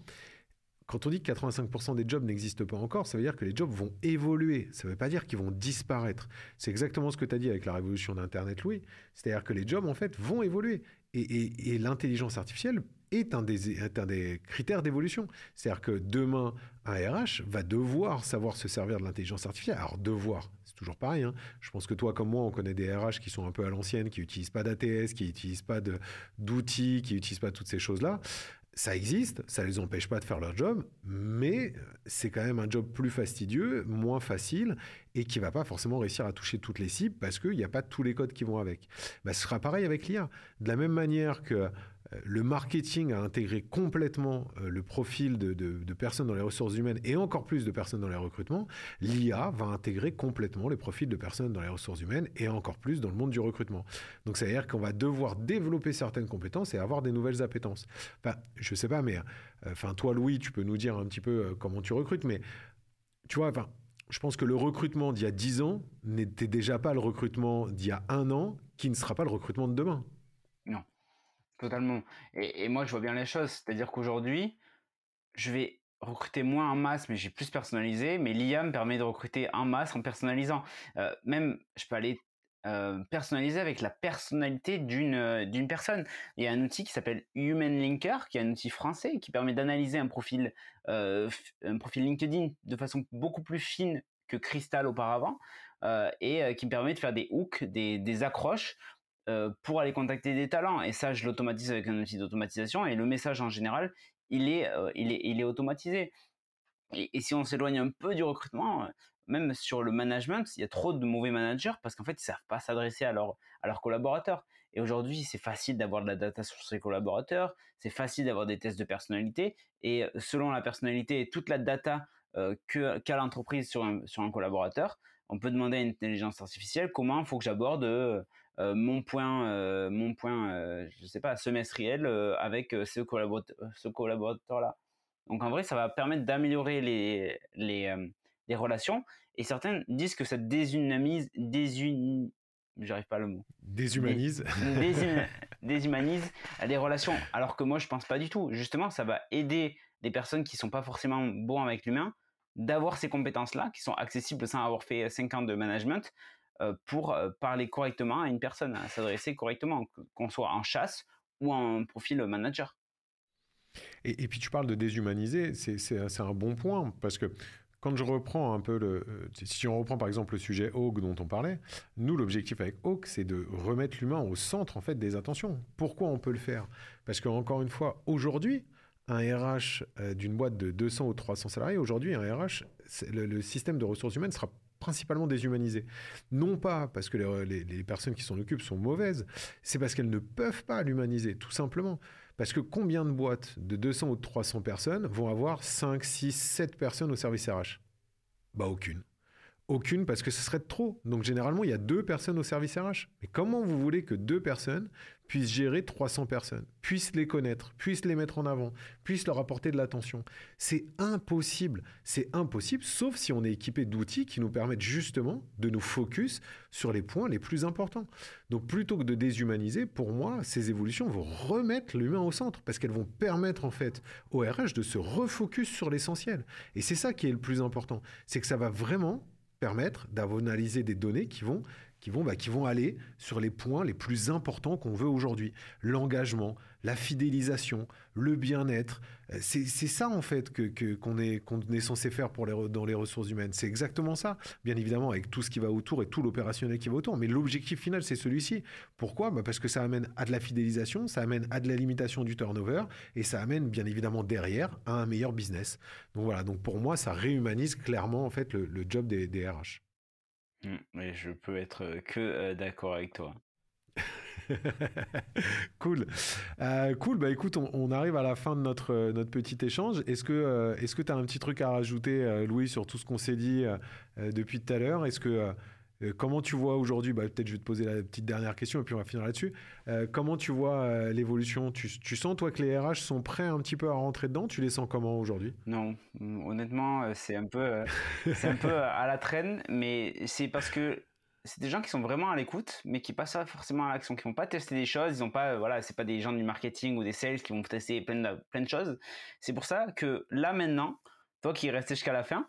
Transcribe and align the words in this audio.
quand 0.86 1.06
on 1.06 1.10
dit 1.10 1.22
que 1.22 1.32
85% 1.32 1.96
des 1.96 2.04
jobs 2.06 2.24
n'existent 2.24 2.64
pas 2.64 2.76
encore, 2.76 3.06
ça 3.06 3.18
veut 3.18 3.24
dire 3.24 3.36
que 3.36 3.44
les 3.44 3.54
jobs 3.54 3.70
vont 3.70 3.92
évoluer. 4.02 4.68
Ça 4.72 4.86
ne 4.86 4.92
veut 4.92 4.98
pas 4.98 5.08
dire 5.08 5.26
qu'ils 5.26 5.38
vont 5.38 5.50
disparaître. 5.50 6.28
C'est 6.58 6.70
exactement 6.70 7.10
ce 7.10 7.16
que 7.16 7.24
tu 7.24 7.34
as 7.34 7.38
dit 7.38 7.50
avec 7.50 7.64
la 7.64 7.74
révolution 7.74 8.14
d'Internet, 8.14 8.62
Louis. 8.62 8.82
C'est-à-dire 9.14 9.44
que 9.44 9.52
les 9.52 9.66
jobs, 9.66 9.86
en 9.86 9.94
fait, 9.94 10.18
vont 10.18 10.42
évoluer. 10.42 10.82
Et, 11.14 11.78
l'intelligence 11.78 12.38
artificielle 12.38 12.82
est 13.10 13.34
un 13.34 13.42
des, 13.42 14.40
critères 14.46 14.82
d'évolution. 14.82 15.28
C'est-à-dire 15.54 15.82
que 15.82 15.92
demain, 15.92 16.54
un 16.86 16.94
RH 16.94 17.42
va 17.46 17.62
devoir 17.62 18.24
savoir 18.24 18.56
se 18.56 18.66
servir 18.66 18.98
de 18.98 19.04
l'intelligence 19.04 19.44
artificielle. 19.44 19.76
Alors, 19.76 19.98
devoir, 19.98 20.50
c'est 20.64 20.74
toujours 20.74 20.96
pareil. 20.96 21.22
Hein. 21.22 21.34
Je 21.60 21.70
pense 21.70 21.86
que 21.86 21.92
toi, 21.92 22.14
comme 22.14 22.30
moi, 22.30 22.42
on 22.42 22.50
connaît 22.50 22.72
des 22.72 22.94
RH 22.94 23.20
qui 23.20 23.28
sont 23.28 23.46
un 23.46 23.52
peu 23.52 23.64
à 23.66 23.68
l'ancienne, 23.68 24.08
qui 24.08 24.20
n'utilisent 24.20 24.50
pas 24.50 24.62
d'ATS, 24.62 25.12
qui 25.12 25.24
n'utilisent 25.24 25.62
pas 25.62 25.80
d'outils, 26.38 27.02
qui 27.02 27.14
n'utilisent 27.14 27.40
pas 27.40 27.52
toutes 27.52 27.68
ces 27.68 27.78
choses-là 27.78 28.18
ça 28.74 28.96
existe, 28.96 29.42
ça 29.46 29.64
les 29.64 29.78
empêche 29.78 30.08
pas 30.08 30.18
de 30.18 30.24
faire 30.24 30.40
leur 30.40 30.56
job, 30.56 30.85
mais 31.04 31.74
c'est 32.06 32.30
quand 32.30 32.42
même 32.42 32.58
un 32.58 32.68
job 32.68 32.90
plus 32.92 33.11
fastidieux, 33.11 33.85
moins 33.85 34.20
facile, 34.20 34.76
et 35.14 35.24
qui 35.24 35.38
va 35.38 35.50
pas 35.50 35.64
forcément 35.64 35.98
réussir 35.98 36.24
à 36.24 36.32
toucher 36.32 36.58
toutes 36.58 36.78
les 36.78 36.88
cibles 36.88 37.16
parce 37.20 37.38
qu'il 37.38 37.52
n'y 37.52 37.64
a 37.64 37.68
pas 37.68 37.82
tous 37.82 38.02
les 38.02 38.14
codes 38.14 38.32
qui 38.32 38.44
vont 38.44 38.58
avec. 38.58 38.88
Bah, 39.24 39.35
ce 39.35 39.42
sera 39.42 39.61
pareil 39.61 39.85
avec 39.85 40.08
l'IA. 40.08 40.30
De 40.61 40.68
la 40.68 40.76
même 40.76 40.92
manière 40.92 41.42
que 41.42 41.68
le 42.25 42.42
marketing 42.42 43.12
a 43.12 43.20
intégré 43.20 43.62
complètement 43.62 44.48
euh, 44.61 44.68
le 44.68 44.83
profil 44.83 45.38
de, 45.38 45.94
personnes 45.94 46.27
dans 46.27 46.35
les 46.35 46.42
ressources 46.42 46.77
humaines 46.77 46.98
et 47.05 47.16
encore 47.16 47.46
plus 47.46 47.64
de 47.64 47.70
personnes 47.70 48.01
dans 48.01 48.09
les 48.09 48.16
recrutements, 48.16 48.66
l'IA 49.01 49.51
va 49.51 49.66
intégrer 49.66 50.12
complètement 50.12 50.68
les 50.68 50.77
profils 50.77 51.09
de 51.09 51.16
personnes 51.16 51.53
dans 51.53 51.61
les 51.61 51.68
ressources 51.68 52.01
humaines 52.01 52.29
et 52.37 52.48
encore 52.48 52.79
plus 52.79 53.01
dans 53.01 53.09
le 53.09 53.14
monde 53.14 53.31
du 53.31 53.40
recrutement. 53.40 53.85
Donc, 54.27 54.37
ça 54.37 54.46
veut 54.46 54.53
dire 54.53 54.66
qu'on 54.66 54.79
va 54.79 54.92
devoir 54.92 55.37
développer 55.37 55.92
certaines 55.92 56.27
compétences 56.27 56.75
et 56.75 56.79
avoir 56.79 57.03
des 57.03 57.12
nouvelles 57.12 57.42
appétences. 57.42 57.87
Enfin, 58.25 58.37
je 58.57 58.75
sais 58.75 58.88
pas, 58.88 59.03
mais 59.03 59.18
euh, 59.18 59.22
enfin, 59.66 59.94
toi, 59.94 60.14
Louis, 60.14 60.38
tu 60.38 60.51
peux 60.51 60.62
nous 60.62 60.77
dire 60.77 60.96
un 60.96 61.07
petit 61.07 61.20
peu 61.20 61.31
euh, 61.31 61.55
comment 61.59 61.83
tu 61.83 61.92
recrutes, 61.92 62.25
mais 62.25 62.40
tu 63.29 63.37
vois, 63.37 63.48
enfin, 63.48 63.68
je 64.11 64.18
pense 64.18 64.37
que 64.37 64.44
le 64.44 64.57
recrutement 64.57 65.12
d'il 65.12 65.22
y 65.22 65.27
a 65.27 65.31
10 65.31 65.62
ans 65.62 65.83
n'était 66.05 66.48
déjà 66.48 66.79
pas 66.79 66.94
le 66.94 67.01
recrutement 67.01 67.68
d'il 67.68 67.88
y 67.88 67.92
a 67.92 68.03
un 68.09 68.31
an, 68.31 68.57
qui 68.77 68.90
ne 68.90 68.94
sera 68.94 69.14
pas 69.14 69.25
le 69.25 69.31
recrutement 69.31 69.68
de 69.68 69.75
demain. 69.75 70.05
Totalement. 71.62 72.03
Et, 72.35 72.68
moi, 72.68 72.85
je 72.85 72.90
vois 72.90 72.98
bien 72.98 73.14
les 73.14 73.25
choses. 73.25 73.53
C'est-à-dire 73.53 73.92
qu'aujourd'hui, 73.92 74.59
je 75.37 75.53
vais 75.53 75.79
recruter 76.01 76.42
moins 76.42 76.68
en 76.68 76.75
masse, 76.75 77.09
mais 77.09 77.14
j'ai 77.14 77.31
plus 77.31 77.51
personnalisé. 77.51 78.18
Mais 78.18 78.33
l'IA 78.33 78.64
me 78.64 78.72
permet 78.72 78.98
de 78.98 79.05
recruter 79.05 79.48
en 79.53 79.64
masse 79.64 79.94
en 79.94 80.03
personnalisant. 80.03 80.64
Euh, 80.96 81.14
même, 81.22 81.61
je 81.77 81.87
peux 81.87 81.94
aller 81.94 82.18
euh, 82.66 83.05
personnaliser 83.11 83.61
avec 83.61 83.81
la 83.81 83.90
personnalité 83.90 84.79
d'une 84.79 85.14
euh, 85.14 85.44
d'une 85.44 85.68
personne. 85.68 86.05
Il 86.37 86.42
y 86.42 86.48
a 86.48 86.51
un 86.51 86.61
outil 86.62 86.83
qui 86.83 86.92
s'appelle 86.92 87.27
Human 87.37 87.79
Linker, 87.79 88.29
qui 88.29 88.38
est 88.38 88.40
un 88.40 88.51
outil 88.51 88.68
français 88.68 89.20
qui 89.20 89.31
permet 89.31 89.55
d'analyser 89.55 89.98
un 89.98 90.09
profil 90.09 90.53
un 90.88 91.79
profil 91.79 92.03
LinkedIn 92.03 92.48
de 92.64 92.77
façon 92.77 93.05
beaucoup 93.12 93.42
plus 93.44 93.61
fine 93.61 94.03
que 94.27 94.37
Crystal 94.37 94.85
auparavant, 94.85 95.38
et 96.20 96.57
qui 96.57 96.66
me 96.66 96.70
permet 96.70 96.94
de 96.94 96.98
faire 96.98 97.12
des 97.12 97.29
hooks, 97.31 97.62
des, 97.62 98.01
des 98.01 98.25
accroches 98.25 98.77
euh, 99.28 99.50
pour 99.62 99.80
aller 99.80 99.92
contacter 99.92 100.35
des 100.35 100.48
talents. 100.48 100.82
Et 100.82 100.90
ça, 100.90 101.12
je 101.12 101.24
l'automatise 101.26 101.70
avec 101.70 101.87
un 101.87 101.96
outil 102.00 102.18
d'automatisation. 102.18 102.87
Et 102.87 102.96
le 102.96 103.06
message 103.06 103.40
en 103.40 103.48
général, 103.48 103.92
il 104.30 104.48
est, 104.48 104.68
euh, 104.68 104.90
il 104.96 105.12
est, 105.12 105.20
il 105.22 105.40
est 105.40 105.44
automatisé. 105.44 106.12
Et, 106.92 107.20
si 107.20 107.32
on 107.32 107.44
s'éloigne 107.44 107.78
un 107.78 107.90
peu 107.90 108.16
du 108.16 108.24
recrutement, 108.24 108.82
euh, 108.82 108.88
même 109.28 109.54
sur 109.54 109.85
le 109.85 109.92
management, 109.92 110.44
il 110.56 110.62
y 110.62 110.64
a 110.64 110.68
trop 110.68 110.92
de 110.92 111.06
mauvais 111.06 111.30
managers 111.30 111.70
parce 111.85 111.94
qu'en 111.94 112.02
fait, 112.02 112.20
ils 112.20 112.24
savent 112.24 112.42
pas 112.48 112.58
s'adresser 112.58 113.04
à, 113.04 113.12
leur, 113.12 113.37
à 113.62 113.68
leurs 113.68 113.80
collaborateurs. 113.80 114.44
Et 114.74 114.80
aujourd'hui, 114.80 115.22
c'est 115.22 115.38
facile 115.38 115.76
d'avoir 115.76 116.02
de 116.02 116.08
la 116.08 116.16
data 116.16 116.42
sur 116.42 116.61
ses 116.64 116.80
collaborateurs, 116.80 117.54
c'est 117.78 117.90
facile 117.90 118.24
d'avoir 118.24 118.46
des 118.46 118.58
tests 118.58 118.78
de 118.78 118.85
personnalité. 118.85 119.54
Et 119.82 120.04
selon 120.18 120.50
la 120.50 120.62
personnalité 120.62 121.20
et 121.20 121.30
toute 121.30 121.48
la 121.48 121.58
data 121.58 122.06
que 122.66 122.98
qu'a 123.00 123.16
l'entreprise 123.16 123.68
sur 123.68 123.85
un, 123.85 124.00
sur 124.06 124.22
un 124.22 124.30
collaborateur, 124.30 124.98
on 125.28 125.38
peut 125.38 125.50
demander 125.50 125.76
à 125.76 125.80
une 125.80 125.90
intelligence 125.90 126.40
artificielle 126.40 126.90
comment 126.90 127.20
il 127.20 127.26
faut 127.26 127.37
que 127.38 127.44
j'aborde 127.44 127.85
mon 128.58 129.02
point, 129.02 129.48
euh, 129.48 129.90
mon 129.90 130.14
point, 130.14 130.52
euh, 130.52 130.88
je 131.00 131.06
sais 131.06 131.20
pas, 131.20 131.36
semestriel 131.36 132.06
avec 132.38 132.74
ce, 132.84 133.00
collaborateur, 133.00 133.56
ce 133.76 133.88
collaborateur-là. 133.88 134.76
Donc 135.28 135.42
en 135.42 135.50
vrai, 135.50 135.62
ça 135.62 135.74
va 135.74 135.88
permettre 135.88 136.24
d'améliorer 136.24 136.80
les, 136.80 137.38
les, 137.54 137.94
les, 138.48 138.54
relations. 138.56 139.04
Et 139.36 139.44
certains 139.44 139.82
disent 139.88 140.14
que 140.14 140.24
ça 140.24 140.36
déshumanise, 140.36 141.30
désun... 141.36 142.28
j'arrive 142.78 143.06
pas 143.06 143.18
le 143.18 143.28
mot. 143.28 143.46
Déshumanise. 143.60 144.44
déshumanise 145.62 146.30
les 146.66 146.76
relations. 146.76 147.14
Alors 147.32 147.56
que 147.56 147.64
moi, 147.64 147.78
je 147.78 147.86
pense 147.86 148.04
pas 148.04 148.18
du 148.18 148.28
tout. 148.28 148.50
Justement, 148.52 148.90
ça 148.90 149.04
va 149.04 149.20
aider 149.30 149.76
les 150.02 150.10
personnes 150.10 150.44
qui 150.44 150.56
sont 150.56 150.70
pas 150.70 150.82
forcément 150.82 151.24
bons 151.24 151.62
avec 151.62 151.86
l'humain 151.86 152.12
d'avoir 152.56 152.96
ces 152.96 153.08
compétences-là, 153.08 153.70
qui 153.74 153.80
sont 153.80 153.94
accessibles 153.94 154.46
sans 154.46 154.64
avoir 154.64 154.82
fait 154.82 155.08
5 155.08 155.32
ans 155.34 155.42
de 155.42 155.54
management, 155.54 156.02
euh, 156.02 156.10
pour 156.87 157.12
euh, 157.12 157.31
parler 157.40 157.68
correctement 157.68 158.22
à 158.22 158.29
une 158.29 158.38
personne, 158.38 158.79
s'adresser 158.88 159.35
correctement, 159.35 159.87
qu'on 160.14 160.31
soit 160.31 160.51
en 160.51 160.62
chasse 160.62 161.07
ou 161.40 161.53
en 161.53 161.85
profil 161.85 162.25
manager. 162.25 162.77
Et, 164.05 164.29
puis 164.29 164.38
tu 164.38 164.51
parles 164.51 164.66
de 164.66 164.75
déshumaniser, 164.75 165.55
c'est 165.55 166.20
un 166.20 166.35
bon 166.35 166.55
point, 166.55 166.92
parce 167.01 167.16
que 167.16 167.33
quand 167.81 167.96
je 167.96 168.05
reprends 168.05 168.55
un 168.55 168.61
peu 168.61 168.79
le... 168.79 169.05
Euh, 169.09 169.29
si 169.33 169.66
on 169.66 169.79
reprend 169.79 169.96
par 169.96 170.07
exemple 170.07 170.35
le 170.35 170.38
sujet 170.38 170.70
Hawk 170.72 171.01
dont 171.01 171.16
on 171.18 171.27
parlait, 171.27 171.59
nous 171.96 172.16
l'objectif 172.16 172.61
avec 172.61 172.77
Hawk, 172.85 173.07
c'est 173.07 173.25
de 173.25 173.46
remettre 173.51 173.96
l'humain 174.01 174.20
au 174.20 174.37
centre 174.37 174.77
en 174.77 174.81
fait 174.81 174.96
des 174.96 175.16
attentions. 175.16 175.59
Pourquoi 175.77 176.09
on 176.09 176.18
peut 176.18 176.33
le 176.33 176.38
faire? 176.38 176.68
Parce 177.07 177.20
qu'encore 177.20 177.62
une 177.62 177.70
fois, 177.70 178.03
aujourd'hui, 178.07 178.64
un 179.09 179.18
RH 179.18 179.85
d'une 180.14 180.37
boîte 180.37 180.57
de 180.57 180.70
200 180.70 181.09
ou 181.09 181.14
300 181.14 181.48
salariés, 181.48 181.77
aujourd'hui 181.77 182.14
un 182.14 182.37
RH, 182.37 182.64
le, 183.11 183.42
système 183.42 183.79
de 183.79 183.85
ressources 183.85 184.14
humaines 184.14 184.33
sera 184.33 184.48
principalement 184.82 185.28
déshumanisé. 185.28 185.86
Non 186.32 186.56
pas 186.56 186.88
parce 186.88 187.08
que 187.08 187.16
les, 187.16 187.84
personnes 187.84 188.14
qui 188.14 188.24
s'en 188.24 188.36
occupent 188.36 188.62
sont 188.62 188.76
mauvaises, 188.76 189.24
c'est 189.62 189.78
parce 189.78 189.94
qu'elles 189.94 190.10
ne 190.10 190.18
peuvent 190.18 190.64
pas 190.64 190.82
l'humaniser, 190.82 191.36
tout 191.36 191.52
simplement. 191.52 192.00
Parce 192.36 192.52
que 192.52 192.58
combien 192.58 193.04
de 193.04 193.12
boîtes 193.12 193.56
de 193.60 193.76
200 193.76 194.08
ou 194.08 194.16
de 194.16 194.20
300 194.20 194.62
personnes 194.62 195.06
vont 195.06 195.28
avoir 195.28 195.62
5, 195.62 196.02
6, 196.02 196.32
7 196.32 196.76
personnes 196.76 197.12
au 197.12 197.16
service 197.16 197.48
RH 197.48 197.80
Bah 198.54 198.66
aucune. 198.66 199.04
aucune 199.68 200.04
parce 200.04 200.22
que 200.22 200.32
ce 200.32 200.42
serait 200.42 200.58
trop. 200.58 201.00
Donc 201.04 201.22
généralement, 201.22 201.62
il 201.62 201.70
y 201.70 201.74
a 201.74 201.78
deux 201.78 202.04
personnes 202.04 202.40
au 202.40 202.42
service 202.42 202.76
RH. 202.76 203.08
Mais 203.20 203.28
comment 203.28 203.62
vous 203.62 203.78
voulez 203.78 204.04
que 204.04 204.16
deux 204.16 204.42
personnes 204.42 204.90
puissent 205.32 205.48
gérer 205.48 205.82
300 205.82 206.26
personnes, 206.26 206.66
puissent 206.82 207.16
les 207.16 207.26
connaître, 207.26 207.72
puissent 207.78 208.04
les 208.04 208.14
mettre 208.14 208.36
en 208.36 208.44
avant, 208.44 208.74
puissent 209.02 209.26
leur 209.26 209.38
apporter 209.38 209.70
de 209.70 209.78
l'attention 209.78 210.26
C'est 210.58 210.84
impossible. 210.98 211.82
C'est 212.04 212.28
impossible, 212.34 212.84
sauf 212.84 213.16
si 213.16 213.32
on 213.32 213.42
est 213.42 213.52
équipé 213.52 213.86
d'outils 213.86 214.26
qui 214.26 214.40
nous 214.40 214.50
permettent 214.50 214.82
justement 214.82 215.42
de 215.58 215.70
nous 215.70 215.80
focus 215.80 216.42
sur 216.70 216.92
les 216.92 217.00
points 217.00 217.30
les 217.30 217.38
plus 217.38 217.64
importants. 217.64 218.06
Donc 218.50 218.66
plutôt 218.66 218.98
que 218.98 219.04
de 219.04 219.14
déshumaniser, 219.14 219.86
pour 219.86 220.12
moi, 220.12 220.44
ces 220.44 220.68
évolutions 220.68 221.08
vont 221.08 221.22
remettre 221.22 221.96
l'humain 221.96 222.20
au 222.20 222.30
centre 222.30 222.60
parce 222.60 222.78
qu'elles 222.78 222.90
vont 222.90 223.08
permettre 223.18 223.64
en 223.64 223.70
fait 223.70 224.02
au 224.32 224.40
RH 224.40 224.74
de 224.74 224.82
se 224.82 224.98
refocus 224.98 225.70
sur 225.70 225.88
l'essentiel. 225.88 226.44
Et 226.74 226.82
c'est 226.82 226.94
ça 226.94 227.14
qui 227.14 227.26
est 227.26 227.32
le 227.32 227.38
plus 227.38 227.62
important. 227.62 228.02
C'est 228.26 228.42
que 228.42 228.46
ça 228.46 228.58
va 228.58 228.68
vraiment 228.68 229.26
permettre 229.60 230.08
d'analyser 230.08 230.82
des 230.82 230.96
données 230.96 231.26
qui 231.26 231.44
vont, 231.44 231.62
qui, 232.02 232.10
vont, 232.10 232.24
bah, 232.24 232.36
qui 232.36 232.50
vont 232.50 232.66
aller 232.66 232.98
sur 233.16 233.40
les 233.40 233.48
points 233.48 233.84
les 233.84 233.94
plus 233.94 234.28
importants 234.28 234.76
qu'on 234.76 234.92
veut 234.92 235.06
aujourd'hui. 235.06 235.52
L'engagement, 235.82 236.56
la 236.82 236.96
fidélisation, 236.96 237.86
le 238.14 238.34
bien-être. 238.34 239.00
Euh, 239.32 239.38
c'est 239.40 239.64
ça 239.64 240.08
en 240.08 240.20
fait 240.20 240.50
que, 240.50 240.94
qu'on 240.94 241.16
est, 241.18 241.38
qu'on 241.38 241.60
est 241.60 241.80
censé 241.80 242.10
faire 242.10 242.30
pour 242.30 242.44
les, 242.44 242.68
dans 242.68 242.84
les 242.84 242.94
ressources 242.94 243.30
humaines. 243.30 243.52
C'est 243.52 243.68
exactement 243.68 244.16
ça. 244.16 244.36
Bien 244.64 244.76
évidemment 244.76 245.10
avec 245.10 245.30
tout 245.30 245.42
ce 245.42 245.50
qui 245.50 245.60
va 245.60 245.70
autour 245.70 246.02
et 246.02 246.06
tout 246.06 246.22
l'opérationnel 246.22 246.80
qui 246.80 246.88
va 246.88 246.96
autour. 246.96 247.16
Mais 247.16 247.28
l'objectif 247.28 247.80
final, 247.80 248.02
c'est 248.02 248.16
celui-ci. 248.16 248.64
Pourquoi? 248.96 249.30
Bah 249.30 249.44
Parce 249.44 249.60
que 249.60 249.68
ça 249.68 249.84
amène 249.84 250.08
à 250.16 250.24
de 250.24 250.32
la 250.32 250.40
fidélisation, 250.40 251.06
ça 251.06 251.22
amène 251.22 251.46
à 251.50 251.60
de 251.60 251.68
la 251.68 251.76
limitation 251.76 252.24
du 252.24 252.36
turnover 252.36 252.82
et 253.14 253.22
ça 253.22 253.40
amène 253.40 253.68
bien 253.68 253.86
évidemment 253.86 254.24
derrière 254.24 254.76
à 254.86 254.94
un 254.94 255.06
meilleur 255.06 255.32
business. 255.32 255.78
Donc 256.16 256.24
voilà, 256.24 256.42
donc 256.42 256.60
pour 256.62 256.80
moi, 256.80 256.96
ça 256.96 257.12
réhumanise 257.12 257.76
clairement 257.76 258.26
en 258.26 258.30
fait 258.30 258.52
le, 258.54 258.68
job 258.88 259.06
des, 259.06 259.28
des 259.28 259.48
RH. 259.48 259.91
Mais 260.94 261.11
mmh, 261.11 261.14
je 261.14 261.31
peux 261.31 261.57
être 261.57 261.85
que 262.05 262.20
euh, 262.20 262.55
d'accord 262.55 262.94
avec 262.94 263.14
toi. 263.14 263.35
cool. 265.79 266.07
Euh, 266.61 266.94
cool. 266.94 267.18
Bah 267.18 267.31
écoute, 267.31 267.57
on, 267.57 267.90
arrive 267.90 268.16
à 268.16 268.22
la 268.22 268.35
fin 268.37 268.57
de 268.57 268.61
notre, 268.61 268.92
euh, 268.92 269.12
notre 269.12 269.31
petit 269.31 269.57
échange. 269.64 270.03
Est-ce 270.07 270.25
que 270.25 270.33
euh, 270.33 270.77
est-ce 270.77 270.94
que 270.94 271.03
tu 271.03 271.12
as 271.12 271.16
un 271.16 271.25
petit 271.25 271.38
truc 271.38 271.61
à 271.61 271.70
rajouter, 271.70 272.46
Louis, 272.46 272.68
sur 272.68 272.87
tout 272.87 272.98
ce 272.98 273.05
qu'on 273.05 273.18
s'est 273.18 273.37
dit 273.37 273.64
depuis 274.16 274.61
tout 274.61 274.72
à 274.72 274.79
l'heure? 274.79 275.07
Est-ce 275.07 275.20
que 275.20 275.53
comment 276.16 276.42
tu 276.42 276.56
vois 276.56 276.76
aujourd'hui 276.76 277.12
bah, 277.12 277.22
Peut-être 277.22 277.46
je 277.46 277.52
vais 277.52 277.58
te 277.58 277.64
poser 277.64 277.84
la 277.84 278.02
petite 278.02 278.24
dernière 278.24 278.54
question 278.56 278.80
et 278.80 278.84
puis 278.84 278.94
on 278.94 278.98
va 278.98 279.04
finir 279.04 279.24
là-dessus. 279.24 279.52
comment 280.12 280.36
tu 280.36 280.52
vois 280.52 281.10
l'évolution? 281.12 281.72
Tu, 281.72 282.16
sens, 282.16 282.36
toi, 282.36 282.50
que 282.50 282.62
les 282.62 282.78
RH 282.78 282.96
sont 282.96 283.22
prêts 283.22 283.46
un 283.46 283.58
petit 283.58 283.76
peu 283.76 283.88
à 283.88 283.94
rentrer 283.94 284.28
dedans? 284.28 284.48
Tu 284.48 284.60
les 284.60 284.70
sens 284.70 284.86
comment 284.90 285.18
aujourd'hui? 285.18 285.54
Non, 285.66 285.96
honnêtement, 286.20 287.12
c'est 287.14 287.36
un, 287.36 287.46
peu, 287.46 287.84
c'est 288.34 288.48
un 288.48 288.56
peu 288.56 288.74
à 288.74 289.06
la 289.06 289.18
traîne, 289.18 289.62
mais 289.68 290.14
c'est 290.26 290.48
parce 290.48 290.70
que 290.70 291.02
c'est 291.44 291.60
des 291.60 291.68
gens 291.68 291.82
qui 291.82 291.90
sont 291.90 292.00
vraiment 292.00 292.30
à 292.30 292.36
l'écoute, 292.36 292.80
mais 292.84 293.00
qui 293.00 293.12
passent 293.12 293.32
pas 293.32 293.46
forcément 293.46 293.86
à 293.86 293.92
l'action, 293.92 294.14
qui 294.14 294.22
vont 294.22 294.34
pas 294.34 294.46
tester 294.46 294.74
des 294.76 294.86
choses, 294.86 295.18
ils 295.18 295.24
ont 295.24 295.30
pas, 295.30 295.56
voilà, 295.56 295.82
c'est 295.82 295.96
pas 295.96 296.04
des 296.04 296.20
gens 296.20 296.32
du 296.32 296.44
marketing 296.44 296.96
ou 296.96 297.04
des 297.04 297.12
sales 297.12 297.42
qui 297.42 297.52
vont 297.52 297.62
tester 297.62 298.00
plein 298.00 298.14
de, 298.14 298.44
plein 298.50 298.60
de 298.60 298.68
choses. 298.68 298.98
C'est 299.40 299.52
pour 299.52 299.64
ça 299.64 299.86
que 299.96 300.26
là 300.30 300.52
maintenant, 300.52 301.00
toi 301.42 301.52
qui 301.52 301.66
es 301.66 301.70
resté 301.70 301.94
jusqu'à 301.94 302.12
la 302.12 302.22
fin, 302.22 302.46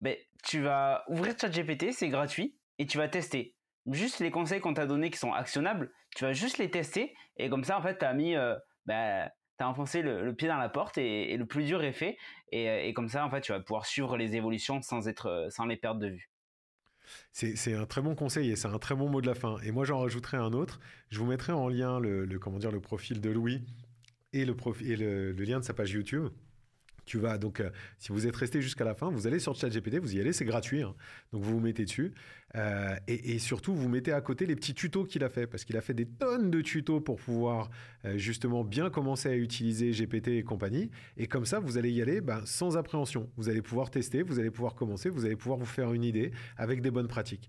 ben, 0.00 0.16
tu 0.44 0.62
vas 0.62 1.04
ouvrir 1.08 1.34
ChatGPT, 1.38 1.92
c'est 1.92 2.08
gratuit, 2.08 2.56
et 2.78 2.86
tu 2.86 2.98
vas 2.98 3.08
tester. 3.08 3.54
Juste 3.86 4.20
les 4.20 4.30
conseils 4.30 4.60
qu'on 4.60 4.74
t'a 4.74 4.86
donnés 4.86 5.10
qui 5.10 5.18
sont 5.18 5.32
actionnables, 5.32 5.92
tu 6.14 6.24
vas 6.24 6.32
juste 6.32 6.58
les 6.58 6.70
tester, 6.70 7.14
et 7.36 7.48
comme 7.48 7.64
ça, 7.64 7.78
en 7.78 7.82
fait, 7.82 7.98
tu 7.98 8.04
as 8.04 8.14
mis, 8.14 8.36
euh, 8.36 8.54
ben, 8.86 9.28
tu 9.58 9.64
as 9.64 9.68
enfoncé 9.68 10.02
le, 10.02 10.34
pied 10.34 10.48
dans 10.48 10.58
la 10.58 10.68
porte, 10.68 10.98
et, 10.98 11.36
le 11.36 11.46
plus 11.46 11.64
dur 11.64 11.82
est 11.82 11.92
fait, 11.92 12.16
et, 12.52 12.88
et, 12.88 12.94
comme 12.94 13.08
ça, 13.08 13.24
en 13.24 13.30
fait, 13.30 13.40
tu 13.40 13.52
vas 13.52 13.60
pouvoir 13.60 13.86
suivre 13.86 14.16
les 14.16 14.36
évolutions 14.36 14.80
sans, 14.82 15.08
être, 15.08 15.48
sans 15.50 15.66
les 15.66 15.76
perdre 15.76 16.00
de 16.00 16.08
vue. 16.08 16.32
C'est 17.32 17.74
un 17.74 17.86
très 17.86 18.02
bon 18.02 18.14
conseil 18.14 18.50
et 18.50 18.56
c'est 18.56 18.68
un 18.68 18.78
très 18.78 18.94
bon 18.94 19.08
mot 19.08 19.20
de 19.20 19.26
la 19.26 19.34
fin. 19.34 19.58
Et 19.60 19.72
moi, 19.72 19.84
j'en 19.84 20.00
rajouterai 20.00 20.36
un 20.36 20.52
autre. 20.52 20.80
Je 21.10 21.18
vous 21.18 21.26
mettrai 21.26 21.52
en 21.52 21.68
lien 21.68 22.00
le, 22.00 22.26
comment 22.38 22.58
dire, 22.58 22.70
le 22.70 22.80
profil 22.80 23.20
de 23.20 23.30
Louis 23.30 23.64
et, 24.32 24.44
le, 24.44 24.54
et 24.82 24.96
le, 24.96 25.32
lien 25.32 25.58
de 25.58 25.64
sa 25.64 25.74
page 25.74 25.92
YouTube. 25.92 26.28
Tu 27.04 27.18
vas 27.18 27.36
donc, 27.38 27.60
euh, 27.60 27.70
si 27.98 28.12
vous 28.12 28.26
êtes 28.26 28.36
resté 28.36 28.62
jusqu'à 28.62 28.84
la 28.84 28.94
fin, 28.94 29.10
vous 29.10 29.26
allez 29.26 29.38
sur 29.38 29.54
ChatGPT, 29.54 29.98
vous 29.98 30.14
y 30.14 30.20
allez, 30.20 30.32
c'est 30.32 30.44
gratuit. 30.44 30.82
Hein. 30.82 30.94
donc 31.32 31.42
vous 31.42 31.54
vous 31.54 31.60
mettez 31.60 31.84
dessus. 31.84 32.12
Euh, 32.54 32.94
et, 33.08 33.38
surtout, 33.38 33.74
vous 33.74 33.88
mettez 33.88 34.12
à 34.12 34.20
côté 34.20 34.46
les 34.46 34.54
petits 34.54 34.74
tutos 34.74 35.04
qu'il 35.04 35.24
a 35.24 35.28
fait, 35.28 35.46
parce 35.46 35.64
qu'il 35.64 35.76
a 35.76 35.80
fait 35.80 35.94
des 35.94 36.06
tonnes 36.06 36.50
de 36.50 36.60
tutos 36.60 37.00
pour 37.00 37.16
pouvoir 37.16 37.70
euh, 38.04 38.18
justement 38.18 38.62
bien 38.62 38.90
commencer 38.90 39.28
à 39.28 39.36
utiliser 39.36 39.90
GPT 39.90 40.28
et 40.28 40.42
compagnie. 40.42 40.90
Et 41.16 41.26
comme 41.26 41.46
ça, 41.46 41.60
vous 41.60 41.78
allez 41.78 41.90
y 41.90 42.02
aller 42.02 42.20
ben, 42.20 42.42
sans 42.44 42.76
appréhension. 42.76 43.28
Vous 43.36 43.48
allez 43.48 43.62
pouvoir 43.62 43.90
tester, 43.90 44.22
vous 44.22 44.38
allez 44.38 44.50
pouvoir 44.50 44.74
commencer, 44.74 45.08
vous 45.08 45.24
allez 45.24 45.36
pouvoir 45.36 45.58
vous 45.58 45.66
faire 45.66 45.92
une 45.92 46.04
idée 46.04 46.30
avec 46.56 46.82
des 46.82 46.90
bonnes 46.90 47.08
pratiques. 47.08 47.48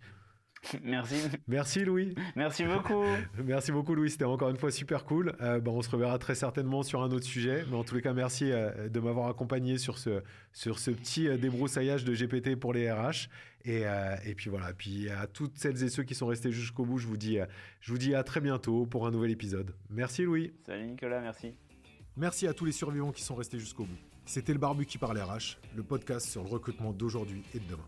Merci. 0.84 1.16
Merci 1.48 1.86
Louis. 1.86 2.16
Merci 2.36 2.64
beaucoup. 2.66 3.04
merci 3.44 3.72
beaucoup 3.72 3.96
Louis, 3.96 4.12
c'était 4.12 4.26
encore 4.26 4.50
une 4.50 4.58
fois 4.58 4.72
super 4.72 5.06
cool. 5.06 5.36
Euh, 5.42 5.60
bon, 5.60 5.78
on 5.78 5.82
se 5.82 5.90
reverra 5.90 6.18
très 6.18 6.36
certainement 6.36 6.84
sur 6.84 7.02
un 7.02 7.12
autre 7.12 7.26
sujet, 7.26 7.66
mais 7.70 7.76
en 7.76 7.84
tous 7.84 7.96
les 7.96 8.02
cas, 8.02 8.14
merci 8.14 8.52
euh, 8.52 8.90
de 8.90 9.00
m'avoir 9.00 9.28
accompagné 9.28 9.78
sur 9.78 9.98
ce, 9.98 10.22
sur 10.52 10.80
ce 10.80 10.92
petit 10.92 11.28
euh, 11.28 11.38
débroussaillage 11.38 12.06
de 12.06 12.14
GPT 12.14 12.56
pour 12.56 12.74
les 12.74 12.92
RH. 12.92 13.30
Et, 13.66 13.84
et, 14.26 14.36
puis 14.36 14.50
voilà, 14.50 14.74
puis 14.74 15.10
à 15.10 15.26
toutes 15.26 15.58
celles 15.58 15.82
et 15.86 15.88
ceux 15.88 16.04
qui 16.04 16.16
sont 16.16 16.28
restés 16.28 16.52
jusqu'au 16.52 16.84
bout, 16.84 16.98
je 16.98 17.08
vous, 17.08 17.16
dis, 17.16 17.38
je 17.80 17.94
vous 17.94 17.98
dis 17.98 18.14
à 18.14 18.22
très 18.22 18.42
bientôt 18.42 18.86
pour 18.86 19.08
un 19.08 19.12
nouvel 19.12 19.32
épisode. 19.32 19.74
Merci 19.90 20.24
Louis. 20.24 20.52
Salut 20.66 20.86
Nicolas, 20.86 21.22
merci. 21.22 21.54
Merci 22.18 22.46
à 22.46 22.54
tous 22.54 22.66
les 22.66 22.74
survivants 22.74 23.14
qui 23.14 23.24
sont 23.24 23.36
restés 23.36 23.60
jusqu'au 23.60 23.86
bout. 23.86 23.98
C'était 24.26 24.52
le 24.52 24.60
Barbu 24.60 24.86
qui 24.86 24.98
parle 24.98 25.18
RH, 25.18 25.60
le 25.78 25.84
podcast 25.84 26.28
sur 26.28 26.44
le 26.44 26.50
recrutement 26.50 26.92
d'aujourd'hui 26.92 27.42
et 27.56 27.60
de 27.60 27.70
demain. 27.70 27.88